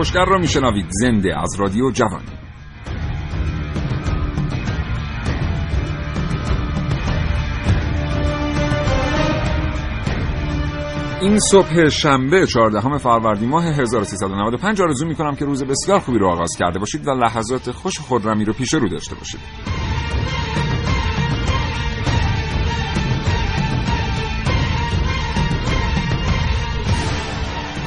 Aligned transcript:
کاوشگر 0.00 0.24
را 0.24 0.38
میشنوید 0.38 0.86
زنده 0.90 1.40
از 1.40 1.54
رادیو 1.58 1.90
جوان 1.90 2.22
این 11.22 11.38
صبح 11.38 11.88
شنبه 11.88 12.46
14 12.46 12.98
فروردین 12.98 13.48
ماه 13.48 13.64
1395 13.64 14.80
آرزو 14.82 15.06
می 15.06 15.14
کنم 15.14 15.36
که 15.36 15.44
روز 15.44 15.64
بسیار 15.64 16.00
خوبی 16.00 16.18
رو 16.18 16.28
آغاز 16.28 16.50
کرده 16.58 16.78
باشید 16.78 17.08
و 17.08 17.10
لحظات 17.10 17.70
خوش 17.70 17.98
خودرمی 17.98 18.44
رو 18.44 18.52
پیش 18.52 18.74
رو 18.74 18.88
داشته 18.88 19.14
باشید. 19.14 19.79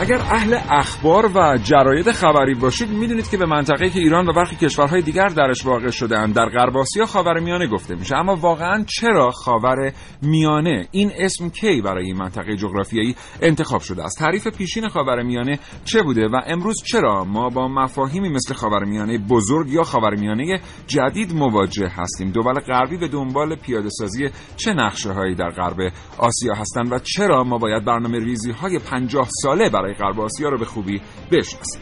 اگر 0.03 0.21
اهل 0.31 0.57
اخبار 0.69 1.31
و 1.35 1.57
جراید 1.63 2.11
خبری 2.11 2.53
باشید 2.53 2.89
می‌دونید 2.89 3.29
که 3.29 3.37
به 3.37 3.45
منطقه 3.45 3.89
که 3.89 3.99
ایران 3.99 4.29
و 4.29 4.33
برخی 4.33 4.55
کشورهای 4.55 5.01
دیگر 5.01 5.27
درش 5.27 5.65
واقع 5.65 5.89
شده 5.89 6.19
اند 6.19 6.35
در 6.35 6.45
غرب 6.45 6.77
آسیا 6.77 7.05
خاور 7.05 7.39
میانه 7.39 7.67
گفته 7.67 7.95
میشه. 7.95 8.15
اما 8.15 8.35
واقعا 8.35 8.85
چرا 8.87 9.31
خاور 9.31 9.93
میانه؟ 10.21 10.87
این 10.91 11.11
اسم 11.17 11.49
کی 11.49 11.81
برای 11.81 12.05
این 12.05 12.17
منطقه 12.17 12.55
جغرافیایی 12.55 13.15
انتخاب 13.41 13.81
شده 13.81 14.03
است؟ 14.03 14.19
تعریف 14.19 14.47
پیشین 14.47 14.87
خاور 14.87 15.23
میانه 15.23 15.59
چه 15.85 16.01
بوده 16.01 16.27
و 16.27 16.41
امروز 16.47 16.75
چرا 16.91 17.23
ما 17.23 17.49
با 17.49 17.67
مفاهیمی 17.67 18.29
مثل 18.29 18.53
خاور 18.53 18.83
میانه 18.83 19.17
بزرگ 19.17 19.69
یا 19.69 19.83
خاور 19.83 20.15
میانه 20.15 20.59
جدید 20.87 21.35
مواجه 21.35 21.87
هستیم؟ 21.87 22.31
دول 22.31 22.53
غربی 22.53 22.97
به 22.97 23.07
دنبال 23.07 23.55
پیاده 23.55 23.89
سازی 23.89 24.29
چه 24.57 24.73
نقشه 24.73 25.11
هایی 25.11 25.35
در 25.35 25.49
غرب 25.49 25.77
آسیا 26.17 26.53
هستند 26.53 26.91
و 26.91 26.99
چرا 26.99 27.43
ما 27.43 27.57
باید 27.57 27.85
برنامه 27.85 28.19
ریزی 28.19 28.51
های 28.51 28.79
50 28.79 29.27
ساله 29.41 29.69
برای 29.69 29.92
غرب 29.93 30.19
آسیا 30.19 30.49
رو 30.49 30.57
به 30.57 30.65
خوبی 30.65 31.01
بشناسیم 31.31 31.81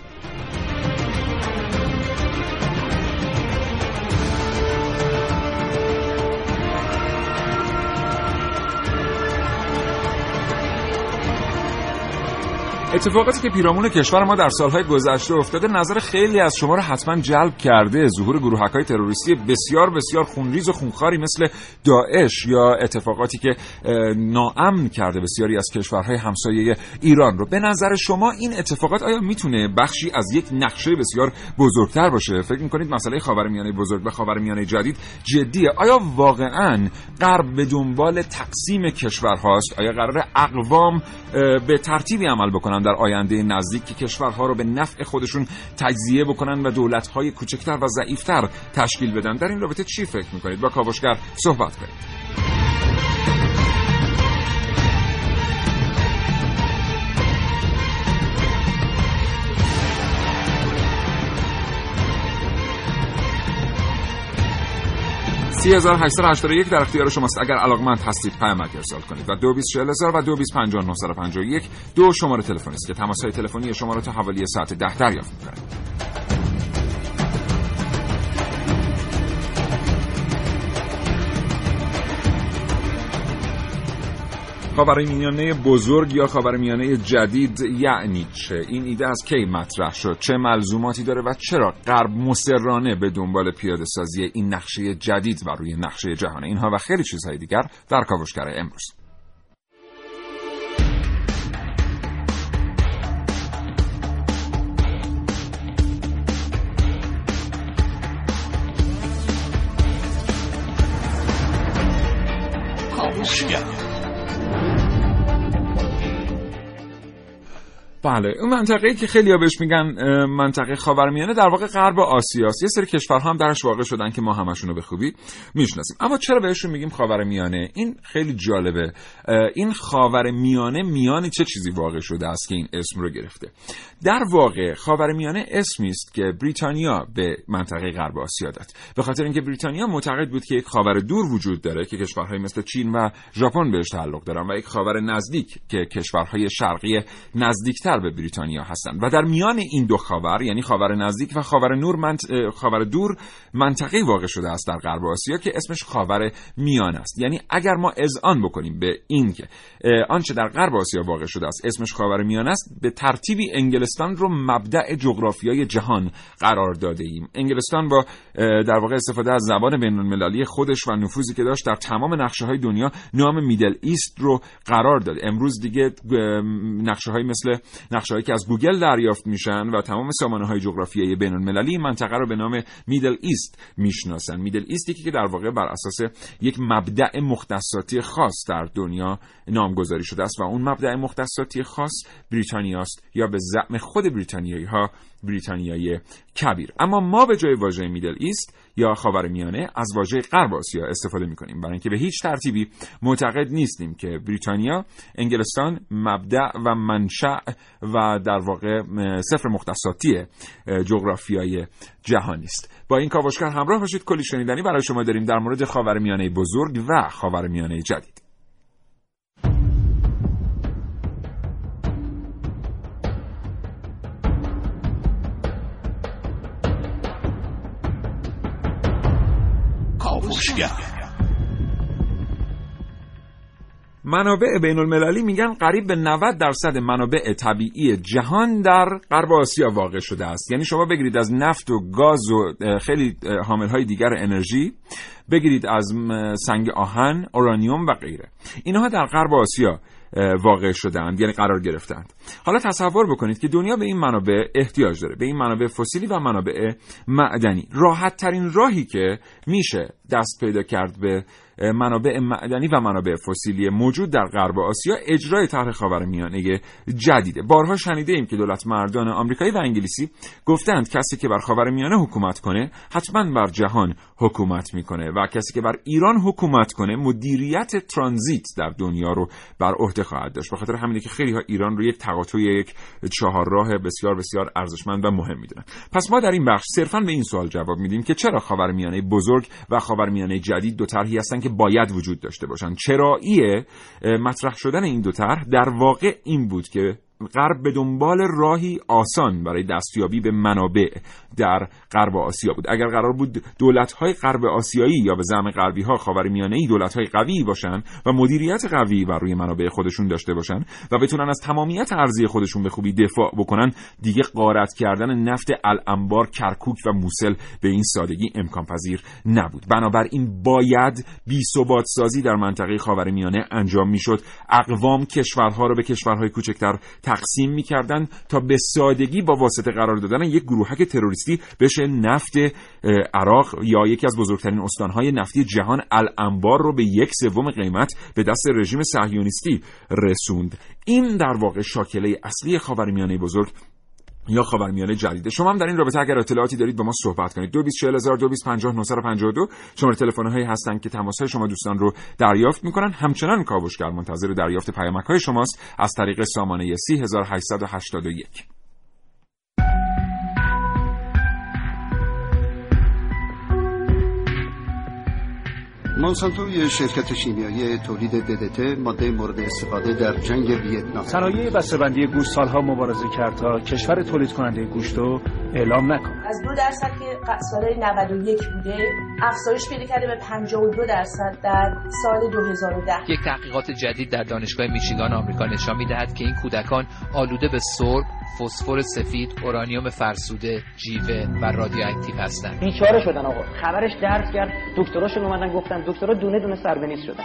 اتفاقاتی 12.94 13.42
که 13.42 13.50
پیرامون 13.50 13.90
کشور 13.90 14.24
ما 14.24 14.36
در 14.36 14.50
سالهای 14.50 14.84
گذشته 14.84 15.34
افتاده 15.34 15.68
نظر 15.68 16.00
خیلی 16.00 16.40
از 16.40 16.56
شما 16.60 16.76
رو 16.76 16.82
حتما 16.82 17.16
جلب 17.16 17.58
کرده. 17.58 18.08
ظهور 18.08 18.40
گروهک 18.40 18.72
های 18.72 18.84
تروریستی 18.84 19.36
بسیار 19.36 19.90
بسیار 19.90 20.24
خونریز 20.24 20.70
و 20.70 20.72
خونخاری 20.72 21.18
مثل 21.18 21.48
داعش 21.84 22.46
یا 22.46 22.74
اتفاقاتی 22.74 23.38
که 23.38 23.56
ناامن 24.18 24.90
کرده 24.90 25.20
بسیاری 25.20 25.58
از 25.58 25.68
کشورهای 25.74 26.18
همسایه 26.18 26.76
ایران 27.02 27.38
رو. 27.38 27.46
به 27.46 27.60
نظر 27.60 27.96
شما 27.96 28.32
این 28.32 28.54
اتفاقات 28.54 29.04
آیا 29.04 29.20
می‌تونه 29.20 29.68
بخشی 29.78 30.12
از 30.14 30.26
یک 30.36 30.46
نقشه 30.52 30.92
بسیار 30.96 31.32
بزرگتر 31.60 32.10
باشه؟ 32.10 32.42
فکر 32.42 32.62
می‌کنید 32.62 32.94
مسئله 32.94 33.20
خاورمیانه 33.20 33.72
بزرگ 33.72 34.04
به 34.04 34.10
خاورمیانه 34.10 34.66
جدید 34.66 34.98
جدیه. 35.24 35.70
آیا 35.78 36.00
واقعا 36.16 36.90
غرب 37.22 37.56
به 37.56 37.66
دنبال 37.66 38.22
تقسیم 38.22 38.90
کشورهاست؟ 38.90 39.80
آیا 39.80 39.92
قرار 39.92 40.24
اقوام 40.36 41.02
به 41.68 41.78
ترتیبی 41.84 42.26
عمل 42.26 42.52
بکنن 42.52 42.81
در 42.82 42.96
آینده 42.96 43.44
نزدیک 43.44 43.86
که 43.86 43.94
کشورها 43.94 44.46
رو 44.46 44.56
به 44.56 44.64
نفع 44.64 45.04
خودشون 45.04 45.48
تجزیه 45.78 46.26
بکنن 46.26 46.66
و 46.66 46.72
دولت‌های 46.72 47.32
کوچکتر 47.32 47.78
و 47.82 47.88
ضعیفتر 47.88 48.50
تشکیل 48.74 49.12
بدن. 49.12 49.36
در 49.36 49.48
این 49.48 49.60
رابطه 49.60 49.84
چی 49.84 50.06
فکر 50.06 50.28
می‌کنید؟ 50.34 50.60
با 50.60 50.70
کاوشگر 50.70 51.18
صحبت 51.36 51.76
کنید. 51.76 52.21
3881 65.62 66.70
در 66.70 66.82
اختیار 66.82 67.10
شماست. 67.10 67.38
اگر 67.42 67.56
علاقمند 67.56 68.00
هستید 68.00 68.34
پیامک 68.40 68.76
ارسال 68.76 69.02
کنید. 69.02 69.30
و 69.30 69.36
224000 69.36 70.16
و 70.16 70.22
225951 70.22 71.64
دو 71.96 72.14
شماره 72.14 72.44
تلفنی 72.44 72.74
است 72.74 72.88
که 72.88 72.94
تماس 72.94 73.22
های 73.22 73.32
تلفنی 73.32 73.74
شما 73.74 73.94
را 73.94 74.02
تا 74.02 74.12
حوالی 74.12 74.46
ساعت 74.46 74.74
10 74.74 74.98
دریافت 74.98 75.32
می‌کنید 75.34 76.41
خاورمیانه 84.76 85.54
بزرگ 85.54 86.16
یا 86.16 86.28
خاورمیانه 86.28 86.98
جدید 86.98 87.60
یعنی 87.60 88.28
چه؟ 88.34 88.66
این 88.68 88.84
ایده 88.84 89.08
از 89.08 89.24
کی 89.26 89.46
مطرح 89.46 89.94
شد؟ 89.94 90.18
چه 90.20 90.38
ملزوماتی 90.38 91.04
داره 91.04 91.22
و 91.22 91.34
چرا 91.34 91.74
غرب 91.88 92.10
مسررانه 92.10 92.96
به 92.96 93.10
دنبال 93.10 93.52
پیاده 93.52 93.86
سازی 93.86 94.24
این 94.34 94.54
نقشه 94.54 94.96
جدید 94.96 95.44
و 95.48 95.50
روی 95.50 95.76
نقشه 95.76 96.16
جهان 96.16 96.44
اینها 96.44 96.70
و 96.74 96.78
خیلی 96.78 97.04
چیزهای 97.04 97.38
دیگر 97.38 97.62
در 97.90 98.02
کاوشگر 98.02 98.54
امروز؟ 98.58 98.84
کاوشگر. 112.96 113.71
بله 118.04 118.34
اون 118.40 118.50
منطقه 118.50 118.94
که 118.94 119.08
خیلی 119.08 119.32
ها 119.32 119.38
بهش 119.38 119.62
میگن 119.62 119.96
منطقه 120.26 120.76
خاورمیانه 120.76 121.34
در 121.34 121.48
واقع 121.48 121.68
غرب 121.68 122.00
آسیاست. 122.00 122.64
یه 122.64 122.68
سری 122.68 122.86
کشورها 122.86 123.30
هم 123.30 123.38
درش 123.38 123.66
واقع 123.66 123.84
شدن 123.84 124.10
که 124.10 124.22
ما 124.22 124.34
همشون 124.34 124.70
رو 124.70 124.76
به 124.76 124.82
خوبی 124.82 125.14
می‌شناسیم. 125.56 125.98
اما 126.00 126.18
چرا 126.18 126.40
بهشون 126.40 126.72
میگیم 126.72 126.90
خاورمیانه؟ 126.90 127.70
این 127.74 127.96
خیلی 128.04 128.34
جالبه. 128.34 128.94
این 129.56 129.74
خاورمیانه 129.74 130.84
میان 130.84 131.30
چه 131.30 131.46
چیزی 131.46 131.72
واقع 131.72 132.00
شده 132.00 132.28
است 132.28 132.50
که 132.50 132.56
این 132.56 132.68
اسم 132.74 133.02
رو 133.02 133.10
گرفته؟ 133.10 133.52
در 134.04 134.24
واقع 134.32 134.74
خاورمیانه 134.74 135.46
اسمی 135.52 135.90
است 135.90 136.14
که 136.14 136.34
بریتانیا 136.42 137.08
به 137.16 137.38
منطقه 137.48 137.92
غرب 137.92 138.18
آسیا 138.18 138.52
داد. 138.52 138.68
به 138.96 139.04
خاطر 139.04 139.24
اینکه 139.24 139.42
بریتانیا 139.42 139.88
معتقد 139.88 140.30
بود 140.30 140.46
که 140.46 140.56
یک 140.56 140.66
خاور 140.66 141.00
دور 141.00 141.34
وجود 141.34 141.62
داره 141.62 141.86
که 141.86 141.98
کشورهای 141.98 142.40
مثل 142.40 142.62
چین 142.62 142.92
و 142.92 143.10
ژاپن 143.34 143.72
بهش 143.72 143.90
تعلق 143.90 144.24
دارن 144.24 144.52
و 144.52 144.58
یک 144.58 144.66
خاور 144.66 145.00
نزدیک 145.00 145.60
که 145.70 145.86
کشورهای 145.86 146.50
شرقی 146.50 147.00
نزدیکتر 147.36 147.91
به 148.00 148.12
بریتانیا 148.12 148.64
هستند 148.64 149.04
و 149.04 149.10
در 149.10 149.22
میان 149.22 149.60
این 149.72 149.86
دو 149.86 149.98
خاور 149.98 150.42
یعنی 150.42 150.62
خاور 150.62 150.96
نزدیک 150.96 151.32
و 151.36 151.42
خاور 151.42 151.76
نور 151.76 151.96
منط... 151.96 152.22
خاور 152.54 152.84
دور 152.84 153.16
منطقه 153.54 154.04
واقع 154.08 154.28
شده 154.28 154.50
است 154.50 154.68
در 154.68 154.78
غرب 154.78 155.06
آسیا 155.06 155.38
که 155.38 155.52
اسمش 155.56 155.84
خاور 155.84 156.32
میان 156.58 156.96
است. 156.96 157.20
یعنی 157.20 157.40
اگر 157.50 157.74
ما 157.74 157.94
اذعان 157.98 158.42
بکنیم 158.42 158.80
به 158.80 159.00
این 159.08 159.34
که 159.34 159.48
آنچه 160.10 160.34
در 160.34 160.48
غرب 160.48 160.76
آسیا 160.76 161.02
واقع 161.08 161.26
شده 161.26 161.48
است 161.48 161.66
اسمش 161.66 161.94
خاور 161.94 162.24
میان 162.24 162.48
است 162.48 162.74
به 162.82 162.90
ترتیبی 162.90 163.52
انگلستان 163.54 164.16
رو 164.16 164.30
مبدع 164.32 164.96
جغرافیای 164.96 165.66
جهان 165.66 166.12
قرار 166.40 166.74
داده 166.74 167.04
ایم. 167.04 167.30
انگلستان 167.36 167.88
با 167.88 168.06
در 168.38 168.80
واقع 168.80 168.96
استفاده 168.96 169.32
از 169.34 169.42
زبان 169.42 169.80
بین 169.80 170.00
المللی 170.00 170.46
خودش 170.46 170.88
و 170.88 170.92
نفوذی 170.92 171.34
که 171.34 171.44
داشت 171.44 171.66
در 171.66 171.76
تمام 171.76 172.22
نقشه 172.22 172.46
های 172.46 172.58
دنیا 172.58 172.92
نام 173.14 173.46
میدل 173.46 173.74
ایست 173.82 174.20
رو 174.20 174.42
قرار 174.66 175.00
داد 175.00 175.18
امروز 175.24 175.62
دیگه 175.62 175.92
نقشه 176.84 177.12
های 177.12 177.24
مثل 177.24 177.56
نقشه 177.92 178.22
که 178.22 178.34
از 178.34 178.46
گوگل 178.48 178.80
دریافت 178.80 179.28
میشن 179.28 179.70
و 179.70 179.82
تمام 179.82 180.10
سامانه 180.20 180.48
های 180.48 180.60
جغرافیایی 180.60 181.16
بین 181.16 181.34
المللی 181.34 181.78
منطقه 181.78 182.18
رو 182.18 182.28
به 182.28 182.36
نام 182.36 182.62
Middle 182.88 183.16
East 183.22 183.74
می‌شناسن. 183.78 184.40
Middle 184.40 184.64
East 184.68 184.88
ی 184.88 184.94
که 184.94 185.12
در 185.12 185.26
واقع 185.26 185.52
بر 185.52 185.66
اساس 185.66 186.12
یک 186.42 186.56
مبدع 186.60 187.20
مختصاتی 187.20 188.02
خاص 188.02 188.44
در 188.50 188.68
دنیا 188.76 189.20
نامگذاری 189.48 190.04
شده 190.04 190.24
است 190.24 190.40
و 190.40 190.44
اون 190.44 190.62
مبدع 190.62 190.96
مختصاتی 190.96 191.64
خاص 191.64 191.92
بریتانیاست 192.32 193.04
یا 193.16 193.28
به 193.28 193.38
زعم 193.40 193.78
خود 193.78 194.14
بریتانیایی 194.14 194.66
ها 194.66 194.92
بریتانیای 195.24 196.00
کبیر. 196.42 196.74
اما 196.80 197.00
ما 197.00 197.26
به 197.26 197.36
جای 197.36 197.54
واژه 197.54 197.88
Middle 197.88 198.16
East 198.20 198.58
یا 198.76 198.94
خاورمیانه 198.94 199.70
از 199.76 199.88
واژه 199.96 200.22
غرب 200.22 200.54
آسیا 200.54 200.86
استفاده 200.86 201.26
می‌کنیم. 201.26 201.62
برای 201.62 201.72
اینکه 201.72 201.90
به 201.90 201.98
هیچ 201.98 202.22
ترتیبی 202.24 202.70
معتقد 203.02 203.52
نیستیم 203.52 203.94
که 203.94 204.20
بریتانیا 204.28 204.86
انگلستان 205.18 205.80
مبدع 205.92 206.50
و 206.66 206.76
منشأ 206.76 207.38
و 207.82 208.20
در 208.26 208.40
واقع 208.46 208.82
صفر 209.22 209.50
مختصاتی 209.50 210.24
جغرافیای 210.86 211.66
جهانی 212.04 212.44
است. 212.44 212.86
با 212.88 212.98
این 212.98 213.10
کاوشگر 213.10 213.50
همراه 213.50 213.80
باشید. 213.80 214.04
کلی 214.04 214.24
شنیدنی 214.24 214.62
برای 214.62 214.84
شما 214.84 215.04
داریم 215.04 215.24
در 215.24 215.38
مورد 215.38 215.64
خاورمیانه 215.64 216.30
بزرگ 216.30 216.84
و 216.90 217.10
خاورمیانه 217.10 217.82
جدید. 217.82 218.21
منابع 234.04 234.60
بین 234.62 234.80
المللی 234.80 235.24
میگن 235.24 235.54
قریب 235.54 235.88
به 235.88 235.96
90 235.96 236.38
درصد 236.38 236.78
منابع 236.78 237.34
طبیعی 237.34 237.98
جهان 237.98 238.62
در 238.62 238.86
غرب 239.12 239.34
آسیا 239.34 239.70
واقع 239.70 240.00
شده 240.00 240.26
است. 240.26 240.52
یعنی 240.52 240.66
شما 240.66 240.86
بگیرید 240.86 241.18
از 241.18 241.34
نفت 241.34 241.72
و 241.72 241.80
گاز 241.92 242.22
و 242.32 242.54
خیلی 242.78 243.18
حامل 243.46 243.68
های 243.68 243.86
دیگر 243.86 244.14
انرژی 244.18 244.74
بگیرید 245.32 245.66
از 245.66 245.94
سنگ 246.46 246.70
آهن، 246.70 247.26
اورانیوم 247.34 247.86
و 247.86 247.94
غیره. 247.94 248.30
اینها 248.64 248.90
در 248.90 249.06
غرب 249.06 249.34
آسیا 249.34 249.80
واقع 250.44 250.72
شدند 250.72 251.20
یعنی 251.20 251.34
قرار 251.34 251.62
گرفتند 251.62 252.14
حالا 252.46 252.60
تصور 252.60 253.12
بکنید 253.12 253.40
که 253.40 253.48
دنیا 253.48 253.76
به 253.76 253.86
این 253.86 253.98
منابع 253.98 254.44
احتیاج 254.56 255.02
داره 255.02 255.16
به 255.16 255.26
این 255.26 255.36
منابع 255.36 255.68
فسیلی 255.68 256.08
و 256.08 256.20
منابع 256.20 256.72
معدنی. 257.08 257.68
راحت 257.72 258.16
ترین 258.16 258.52
راهی 258.54 258.86
که 258.86 259.20
میشه 259.48 259.94
دست 260.12 260.40
پیدا 260.40 260.64
کرد 260.64 261.00
به 261.02 261.26
منابع 261.74 262.20
معدنی 262.20 262.68
و 262.68 262.80
منابع 262.80 263.16
فسیلی 263.16 263.70
موجود 263.70 264.10
در 264.10 264.26
غرب 264.26 264.60
آسیا 264.60 264.96
اجرای 265.08 265.48
طرح 265.48 265.72
خاورمیانه 265.72 266.62
جدیده. 266.96 267.42
بارها 267.42 267.76
شنیده 267.76 268.14
ایم 268.14 268.26
که 268.26 268.36
دولت 268.36 268.68
مردان 268.68 269.08
آمریکایی 269.08 269.52
و 269.52 269.58
انگلیسی 269.58 270.10
گفتند 270.46 270.90
کسی 270.90 271.18
که 271.18 271.28
بر 271.28 271.38
خاورمیانه 271.38 272.04
حکومت 272.04 272.40
کنه 272.40 272.72
حتما 272.94 273.32
بر 273.34 273.48
جهان 273.48 273.96
حکومت 274.18 274.74
می‌کنه 274.74 275.12
و 275.12 275.28
کسی 275.28 275.54
که 275.54 275.62
بر 275.62 275.76
ایران 275.84 276.18
حکومت 276.18 276.74
کنه 276.74 276.96
مدیریت 276.96 277.76
ترانزیت 277.88 278.46
در 278.58 278.70
دنیا 278.70 279.14
رو 279.14 279.28
بر 279.60 279.74
عهده 279.80 280.04
خواهد 280.04 280.34
داشت. 280.34 280.52
به 280.52 280.58
خاطر 280.58 280.76
همینه 280.76 281.00
که 281.00 281.10
خیلی 281.10 281.34
ها 281.34 281.42
ایران 281.48 281.78
رو 281.78 281.84
یک 281.84 281.98
تقاطع 281.98 282.40
یک 282.40 282.74
چهارراه 283.20 283.78
بسیار 283.78 284.16
بسیار 284.16 284.52
ارزشمند 284.56 285.06
و 285.06 285.12
مهم 285.12 285.40
می‌دونن. 285.40 285.66
پس 285.94 286.12
ما 286.12 286.20
در 286.20 286.32
این 286.32 286.46
بخش 286.46 286.64
صرفا 286.76 287.00
به 287.00 287.12
این 287.12 287.24
سوال 287.24 287.48
جواب 287.48 287.78
میدیم 287.78 288.04
که 288.04 288.14
چرا 288.14 288.40
خاورمیانه 288.40 289.02
بزرگ 289.02 289.48
و 289.70 289.80
خاورمیانه 290.02 290.40
جدید 290.40 290.76
دو 290.76 290.86
طرحی 290.86 291.18
هستن 291.18 291.40
که 291.40 291.50
باید 291.50 291.92
وجود 291.92 292.20
داشته 292.20 292.48
باشند 292.48 292.78
چرایی 292.88 293.64
مطرح 294.04 294.54
شدن 294.56 294.84
این 294.84 295.02
دو 295.02 295.12
طرح 295.12 295.44
در 295.44 295.70
واقع 295.70 296.16
این 296.24 296.48
بود 296.48 296.68
که 296.68 296.98
غرب 297.36 297.64
به 297.64 297.72
دنبال 297.72 298.18
راهی 298.38 298.80
آسان 298.88 299.44
برای 299.44 299.64
دستیابی 299.64 300.20
به 300.20 300.32
منابع 300.32 300.90
در 301.38 301.68
غرب 301.92 302.18
آسیا 302.18 302.54
بود. 302.54 302.66
اگر 302.70 302.88
قرار 302.88 303.14
بود 303.14 303.44
های 304.00 304.14
غرب 304.14 304.46
آسیایی 304.46 305.04
یا 305.04 305.16
به 305.16 305.24
زعم 305.24 305.52
غربی 305.52 305.82
ها 305.82 305.98
ای 306.52 306.68
دولت 306.68 306.94
های 306.94 307.06
قوی 307.06 307.44
باشن 307.44 307.84
و 308.06 308.12
مدیریت 308.12 308.66
قوی 308.74 309.06
بر 309.06 309.20
روی 309.20 309.34
منابع 309.34 309.70
خودشون 309.70 310.08
داشته 310.08 310.34
باشن 310.34 310.66
و 310.92 310.98
بتونن 310.98 311.30
از 311.30 311.40
تمامیت 311.44 311.94
ارزی 311.94 312.28
خودشون 312.28 312.64
به 312.64 312.70
خوبی 312.70 312.94
دفاع 312.94 313.32
بکنن 313.38 313.72
دیگه 314.02 314.22
غارت 314.36 314.74
کردن 314.74 315.16
نفت 315.16 315.48
الانبار 315.64 316.28
کرکوک 316.28 316.78
و 316.86 316.92
موسل 316.94 317.34
به 317.62 317.70
این 317.70 317.84
سادگی 317.84 318.30
امکان 318.36 318.66
پذیر 318.66 319.04
نبود. 319.26 319.66
بنابراین 319.70 320.44
باید 320.44 321.06
بی 321.28 321.42
ثبات 321.54 321.86
سازی 321.88 322.22
در 322.22 322.36
منطقه 322.36 322.78
خاورمیانه 322.78 323.46
انجام 323.52 323.90
می‌شد. 323.90 324.22
اقوام 324.50 325.06
کشورها 325.06 325.68
رو 325.68 325.76
به 325.76 325.84
کشورهای 325.84 326.30
کوچکتر 326.30 326.80
تقسیم 327.12 327.52
می‌کردن 327.52 328.08
تا 328.30 328.40
به 328.40 328.58
سادگی 328.58 329.22
با 329.22 329.34
واسطه 329.36 329.72
قرار 329.72 329.96
دادن 329.96 330.24
یک 330.24 330.44
گروهک 330.44 330.84
تروریستی 330.84 331.40
بشه 331.60 331.88
نفت 331.88 332.34
عراق 333.14 333.56
یا 333.64 333.88
یکی 333.88 334.06
از 334.06 334.18
بزرگترین 334.18 334.60
استانهای 334.60 335.12
نفتی 335.12 335.44
جهان 335.44 335.82
الانبار 335.92 336.62
رو 336.62 336.76
به 336.76 336.84
یک 336.84 337.10
سوم 337.14 337.50
قیمت 337.50 337.94
به 338.16 338.24
دست 338.24 338.44
رژیم 338.56 338.84
صهیونیستی 338.84 339.62
رسوند. 339.92 340.58
این 340.86 341.18
در 341.18 341.38
واقع 341.42 341.62
شاکله 341.62 342.18
اصلی 342.24 342.58
خاورمیانه 342.58 343.18
بزرگ 343.18 343.50
یا 344.28 344.44
خاورمیانه 344.44 344.96
جدیده 344.96 345.30
شما 345.30 345.50
هم 345.50 345.58
در 345.58 345.66
این 345.66 345.78
رابطه 345.78 346.00
اگر 346.00 346.20
اطلاعاتی 346.20 346.56
دارید 346.56 346.76
با 346.76 346.84
ما 346.84 346.92
صحبت 347.04 347.34
کنید. 347.34 347.52
224000 347.52 349.48
شماره 349.76 349.96
تلفن 349.96 350.28
هایی 350.28 350.46
هستن 350.46 350.78
که 350.78 350.90
تماس 350.90 351.20
های 351.20 351.28
شما 351.28 351.48
دوستان 351.48 351.80
رو 351.80 351.94
دریافت 352.18 352.64
می‌کنن. 352.64 352.92
همچنان 352.92 353.44
کاوشگر 353.44 353.90
منتظر 353.90 354.28
دریافت 354.28 354.72
پیامک 354.72 355.06
های 355.06 355.20
شماست 355.20 355.60
از 355.78 355.92
طریق 355.98 356.24
سامانه 356.24 356.76
3881 356.76 358.61
مانسانتو 366.02 366.50
یه 366.50 366.70
شرکت 366.70 367.14
شیمیایی 367.14 367.78
تولید 367.78 368.12
ددت 368.12 368.80
ماده 368.80 369.12
مورد 369.12 369.40
استفاده 369.40 369.94
در 369.94 370.14
جنگ 370.18 370.50
ویتنام. 370.50 371.04
صنایع 371.04 371.50
بسته‌بندی 371.50 372.08
گوشت 372.08 372.32
سالها 372.32 372.62
مبارزه 372.62 373.06
کرد 373.18 373.36
تا 373.36 373.60
کشور 373.60 374.04
تولید 374.04 374.34
کننده 374.34 374.66
گوشت 374.66 374.98
رو 374.98 375.22
اعلام 375.54 375.94
نکن. 375.94 376.12
از 376.26 376.42
دو 376.44 376.56
درصد 376.56 376.92
که 377.00 377.20
سال 377.52 377.64
91 377.80 378.40
بوده 378.56 378.78
افزایش 379.24 379.70
پیدا 379.70 379.86
کرده 379.86 380.08
به 380.08 380.16
52 380.22 380.86
درصد 380.86 381.38
در 381.44 381.78
سال 382.04 382.32
2010 382.32 382.94
یک 383.08 383.20
تحقیقات 383.26 383.72
جدید 383.72 384.12
در 384.12 384.24
دانشگاه 384.24 384.68
میشیگان 384.68 385.14
آمریکا 385.14 385.46
نشان 385.46 385.78
می‌دهد 385.78 386.14
که 386.14 386.26
این 386.26 386.36
کودکان 386.42 386.88
آلوده 387.14 387.48
به 387.48 387.60
سرب 387.60 388.04
فسفر 388.40 388.82
سفید، 388.82 389.34
اورانیوم 389.44 389.90
فرسوده، 389.90 390.62
جیوه 390.78 391.28
و 391.42 391.46
رادیواکتیو 391.46 392.16
هستند. 392.16 392.60
بیچاره 392.60 393.04
شدن 393.06 393.26
آقا. 393.26 393.44
خبرش 393.62 393.92
درد 394.02 394.34
کرد. 394.34 394.52
دکتراشون 394.78 395.24
اومدن 395.26 395.54
گفتن 395.54 395.84
دکترا 395.88 396.14
دونه 396.14 396.40
دونه 396.40 396.56
سربنیز 396.64 397.00
شدن. 397.06 397.24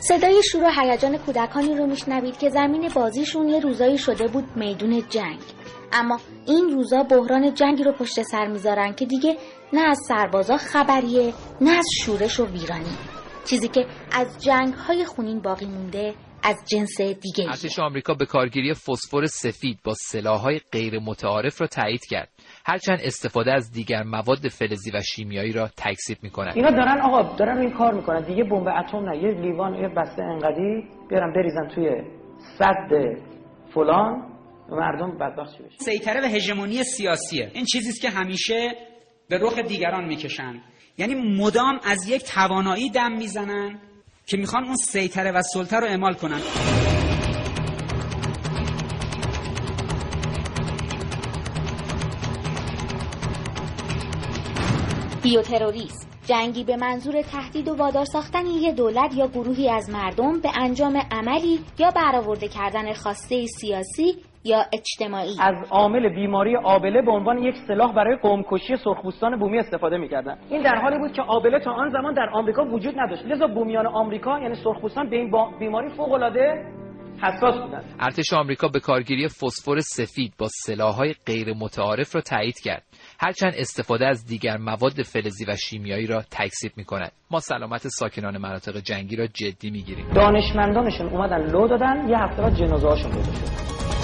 صدای 0.00 0.42
شور 0.52 0.64
و 0.64 0.70
هیجان 0.80 1.18
کودکانی 1.18 1.74
رو 1.74 1.86
میشنوید 1.86 2.38
که 2.38 2.48
زمین 2.48 2.88
بازیشون 2.94 3.48
یه 3.48 3.60
روزایی 3.60 3.98
شده 3.98 4.28
بود 4.28 4.44
میدون 4.56 5.02
جنگ 5.08 5.38
اما 5.92 6.18
این 6.46 6.70
روزا 6.70 7.02
بحران 7.02 7.54
جنگی 7.54 7.84
رو 7.84 7.92
پشت 7.92 8.22
سر 8.22 8.46
می‌ذارن 8.46 8.92
که 8.92 9.06
دیگه 9.06 9.36
نه 9.72 9.80
از 9.80 9.98
سربازا 10.08 10.56
خبریه 10.56 11.32
نه 11.60 11.70
از 11.70 11.86
شورش 12.04 12.40
و 12.40 12.46
ویرانی. 12.46 12.96
چیزی 13.44 13.68
که 13.68 13.86
از 14.12 14.44
جنگ 14.44 14.74
های 14.74 15.04
خونین 15.04 15.40
باقی 15.40 15.66
مونده 15.66 16.14
از 16.42 16.56
جنس 16.70 17.00
دیگه 17.00 17.48
ارتش 17.48 17.78
آمریکا 17.78 18.14
به 18.14 18.26
کارگیری 18.26 18.74
فسفر 18.74 19.26
سفید 19.26 19.78
با 19.84 19.92
سلاحهای 19.94 20.60
غیر 20.72 20.98
متعارف 20.98 21.60
را 21.60 21.66
تایید 21.66 22.00
کرد. 22.10 22.28
هرچند 22.66 22.98
استفاده 23.02 23.52
از 23.52 23.72
دیگر 23.72 24.02
مواد 24.02 24.48
فلزی 24.48 24.90
و 24.90 25.00
شیمیایی 25.00 25.52
را 25.52 25.68
تکذیب 25.76 26.18
می‌کنند 26.22 26.56
اینا 26.56 26.70
دارن 26.70 27.00
آقا 27.00 27.36
دارن 27.36 27.58
این 27.58 27.70
کار 27.70 27.94
می‌کنن. 27.94 28.22
دیگه 28.22 28.44
بمب 28.44 28.68
اتم 28.68 29.08
نه 29.08 29.16
یه 29.16 29.40
لیوان 29.40 29.74
یه 29.74 29.88
بسته 29.88 30.22
انقدی 30.22 30.88
بیارن 31.08 31.32
بریزن 31.32 31.68
توی 31.74 31.88
صد 32.58 32.90
فلان 33.74 34.26
مردم 34.68 35.18
بدبخت 35.18 35.58
بشه 35.58 35.76
سیطره 35.78 36.20
و 36.20 36.24
هژمونی 36.24 36.84
سیاسیه. 36.84 37.50
این 37.54 37.64
چیزی 37.64 38.00
که 38.00 38.10
همیشه 38.10 38.74
به 39.30 39.38
رخ 39.38 39.58
دیگران 39.58 40.04
می‌کشن. 40.04 40.60
یعنی 40.98 41.14
مدام 41.14 41.80
از 41.84 42.08
یک 42.08 42.22
توانایی 42.24 42.90
دم 42.90 43.12
می‌زنن 43.12 43.78
که 44.26 44.36
می‌خوان 44.36 44.64
اون 44.64 44.76
سیطره 44.76 45.32
و 45.32 45.42
سلطه 45.42 45.76
رو 45.76 45.86
اعمال 45.86 46.14
کنن. 46.14 46.40
بیوتروریسم 55.22 56.06
جنگی 56.26 56.64
به 56.64 56.76
منظور 56.76 57.22
تهدید 57.22 57.68
و 57.68 57.74
وادار 57.74 58.04
ساختن 58.04 58.46
یک 58.46 58.74
دولت 58.74 59.14
یا 59.16 59.28
گروهی 59.28 59.70
از 59.70 59.90
مردم 59.90 60.40
به 60.40 60.50
انجام 60.56 61.02
عملی 61.10 61.60
یا 61.78 61.90
برآورده 61.90 62.48
کردن 62.48 62.92
خواسته 62.92 63.46
سیاسی 63.46 64.16
یا 64.44 64.64
اجتماعی؟ 64.72 65.36
از 65.40 65.54
عامل 65.70 66.08
بیماری 66.08 66.56
آبله 66.56 67.02
به 67.02 67.10
عنوان 67.10 67.38
یک 67.38 67.54
سلاح 67.68 67.94
برای 67.94 68.16
قومکشی 68.16 68.76
سرخپوستان 68.76 69.38
بومی 69.38 69.58
استفاده 69.58 69.96
می‌کردن. 69.96 70.38
این 70.50 70.62
در 70.62 70.74
حالی 70.74 70.98
بود 70.98 71.12
که 71.12 71.22
آبله 71.22 71.60
تا 71.60 71.72
آن 71.72 71.90
زمان 71.90 72.14
در 72.14 72.28
آمریکا 72.32 72.64
وجود 72.64 72.94
نداشت. 73.00 73.24
لذا 73.24 73.46
بومیان 73.46 73.86
آمریکا 73.86 74.38
یعنی 74.38 74.54
سرخپوستان 74.54 75.10
به 75.10 75.16
این 75.16 75.30
بیماری 75.58 75.88
فوق 75.88 76.12
العاده 76.12 76.64
حساس 77.22 77.54
بودن 77.54 77.84
ارتش 78.00 78.32
آمریکا 78.32 78.68
به 78.68 78.80
کارگیری 78.80 79.28
فسفر 79.28 79.78
سفید 79.78 80.34
با 80.38 80.46
سلاح‌های 80.66 81.14
غیر 81.26 81.54
متعارف 81.54 82.14
را 82.14 82.20
تایید 82.20 82.60
کرد. 82.64 82.82
هرچند 83.20 83.52
استفاده 83.56 84.06
از 84.06 84.26
دیگر 84.26 84.56
مواد 84.56 85.02
فلزی 85.02 85.44
و 85.44 85.56
شیمیایی 85.56 86.06
را 86.06 86.22
تکذیب 86.30 86.72
می 86.76 86.84
کند 86.84 87.12
ما 87.30 87.40
سلامت 87.40 87.88
ساکنان 87.88 88.38
مناطق 88.38 88.76
جنگی 88.76 89.16
را 89.16 89.26
جدی 89.26 89.70
می 89.70 89.82
گیریم 89.82 90.12
دانشمندانشون 90.14 91.08
اومدن 91.08 91.50
لو 91.50 91.68
دادن 91.68 92.08
یه 92.08 92.18
هفته 92.18 92.42
بعد 92.42 92.54
جنازه 92.54 92.88
هاشون 92.88 93.12
شد. 93.12 93.99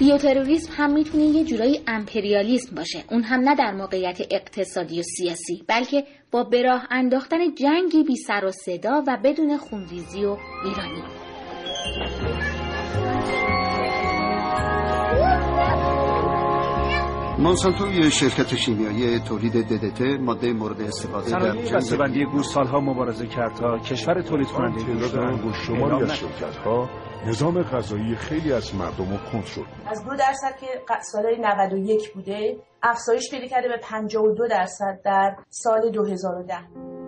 بیوتروریسم 0.00 0.72
هم 0.76 0.92
می‌تونه 0.92 1.24
یه 1.24 1.44
جورایی 1.44 1.80
امپریالیسم 1.86 2.76
باشه. 2.76 3.04
اون 3.10 3.22
هم 3.22 3.40
نه 3.40 3.54
در 3.54 3.72
موقعیت 3.72 4.18
اقتصادی 4.30 5.00
و 5.00 5.02
سیاسی 5.02 5.64
بلکه 5.68 6.04
با 6.30 6.44
براه 6.44 6.86
انداختن 6.90 7.54
جنگی 7.54 8.04
بی 8.04 8.16
سر 8.16 8.44
و 8.44 8.50
صدا 8.50 9.02
و 9.06 9.18
بدون 9.24 9.56
خونریزی 9.56 10.24
و 10.24 10.36
ایرانی. 10.64 11.02
مونسانتو 17.38 17.92
یه 17.92 18.10
شرکت 18.10 18.56
شیمیایی 18.56 19.18
تولید 19.18 19.52
ددت 19.52 20.20
ماده 20.20 20.52
مورد 20.52 20.80
استفاده 20.80 21.30
در 21.30 21.52
جنگ. 21.52 21.72
بسته‌بندی 21.72 22.24
گوشت 22.24 22.50
سالها 22.50 22.80
مبارزه 22.80 23.26
کرد 23.26 23.54
تا 23.54 23.78
کشور 23.78 24.22
تولید 24.22 24.48
کننده 24.48 24.82
گوشت 25.42 25.64
شماری 25.66 25.82
اعلام 25.82 26.02
از 26.02 26.10
نکند. 26.10 27.09
نظام 27.26 27.62
غذایی 27.62 28.16
خیلی 28.16 28.52
از 28.52 28.74
مردم 28.74 29.10
رو 29.10 29.16
کنترل. 29.32 29.64
از 29.86 30.04
دو 30.04 30.16
درصد 30.16 30.56
که 30.60 30.66
سالهای 31.12 31.36
91 31.38 32.12
بوده 32.12 32.56
افزایش 32.82 33.30
پیدا 33.30 33.46
کرده 33.46 33.68
به 33.68 33.76
52 33.82 34.48
درصد 34.48 35.00
در 35.04 35.36
سال 35.48 35.90
2010 35.90 36.99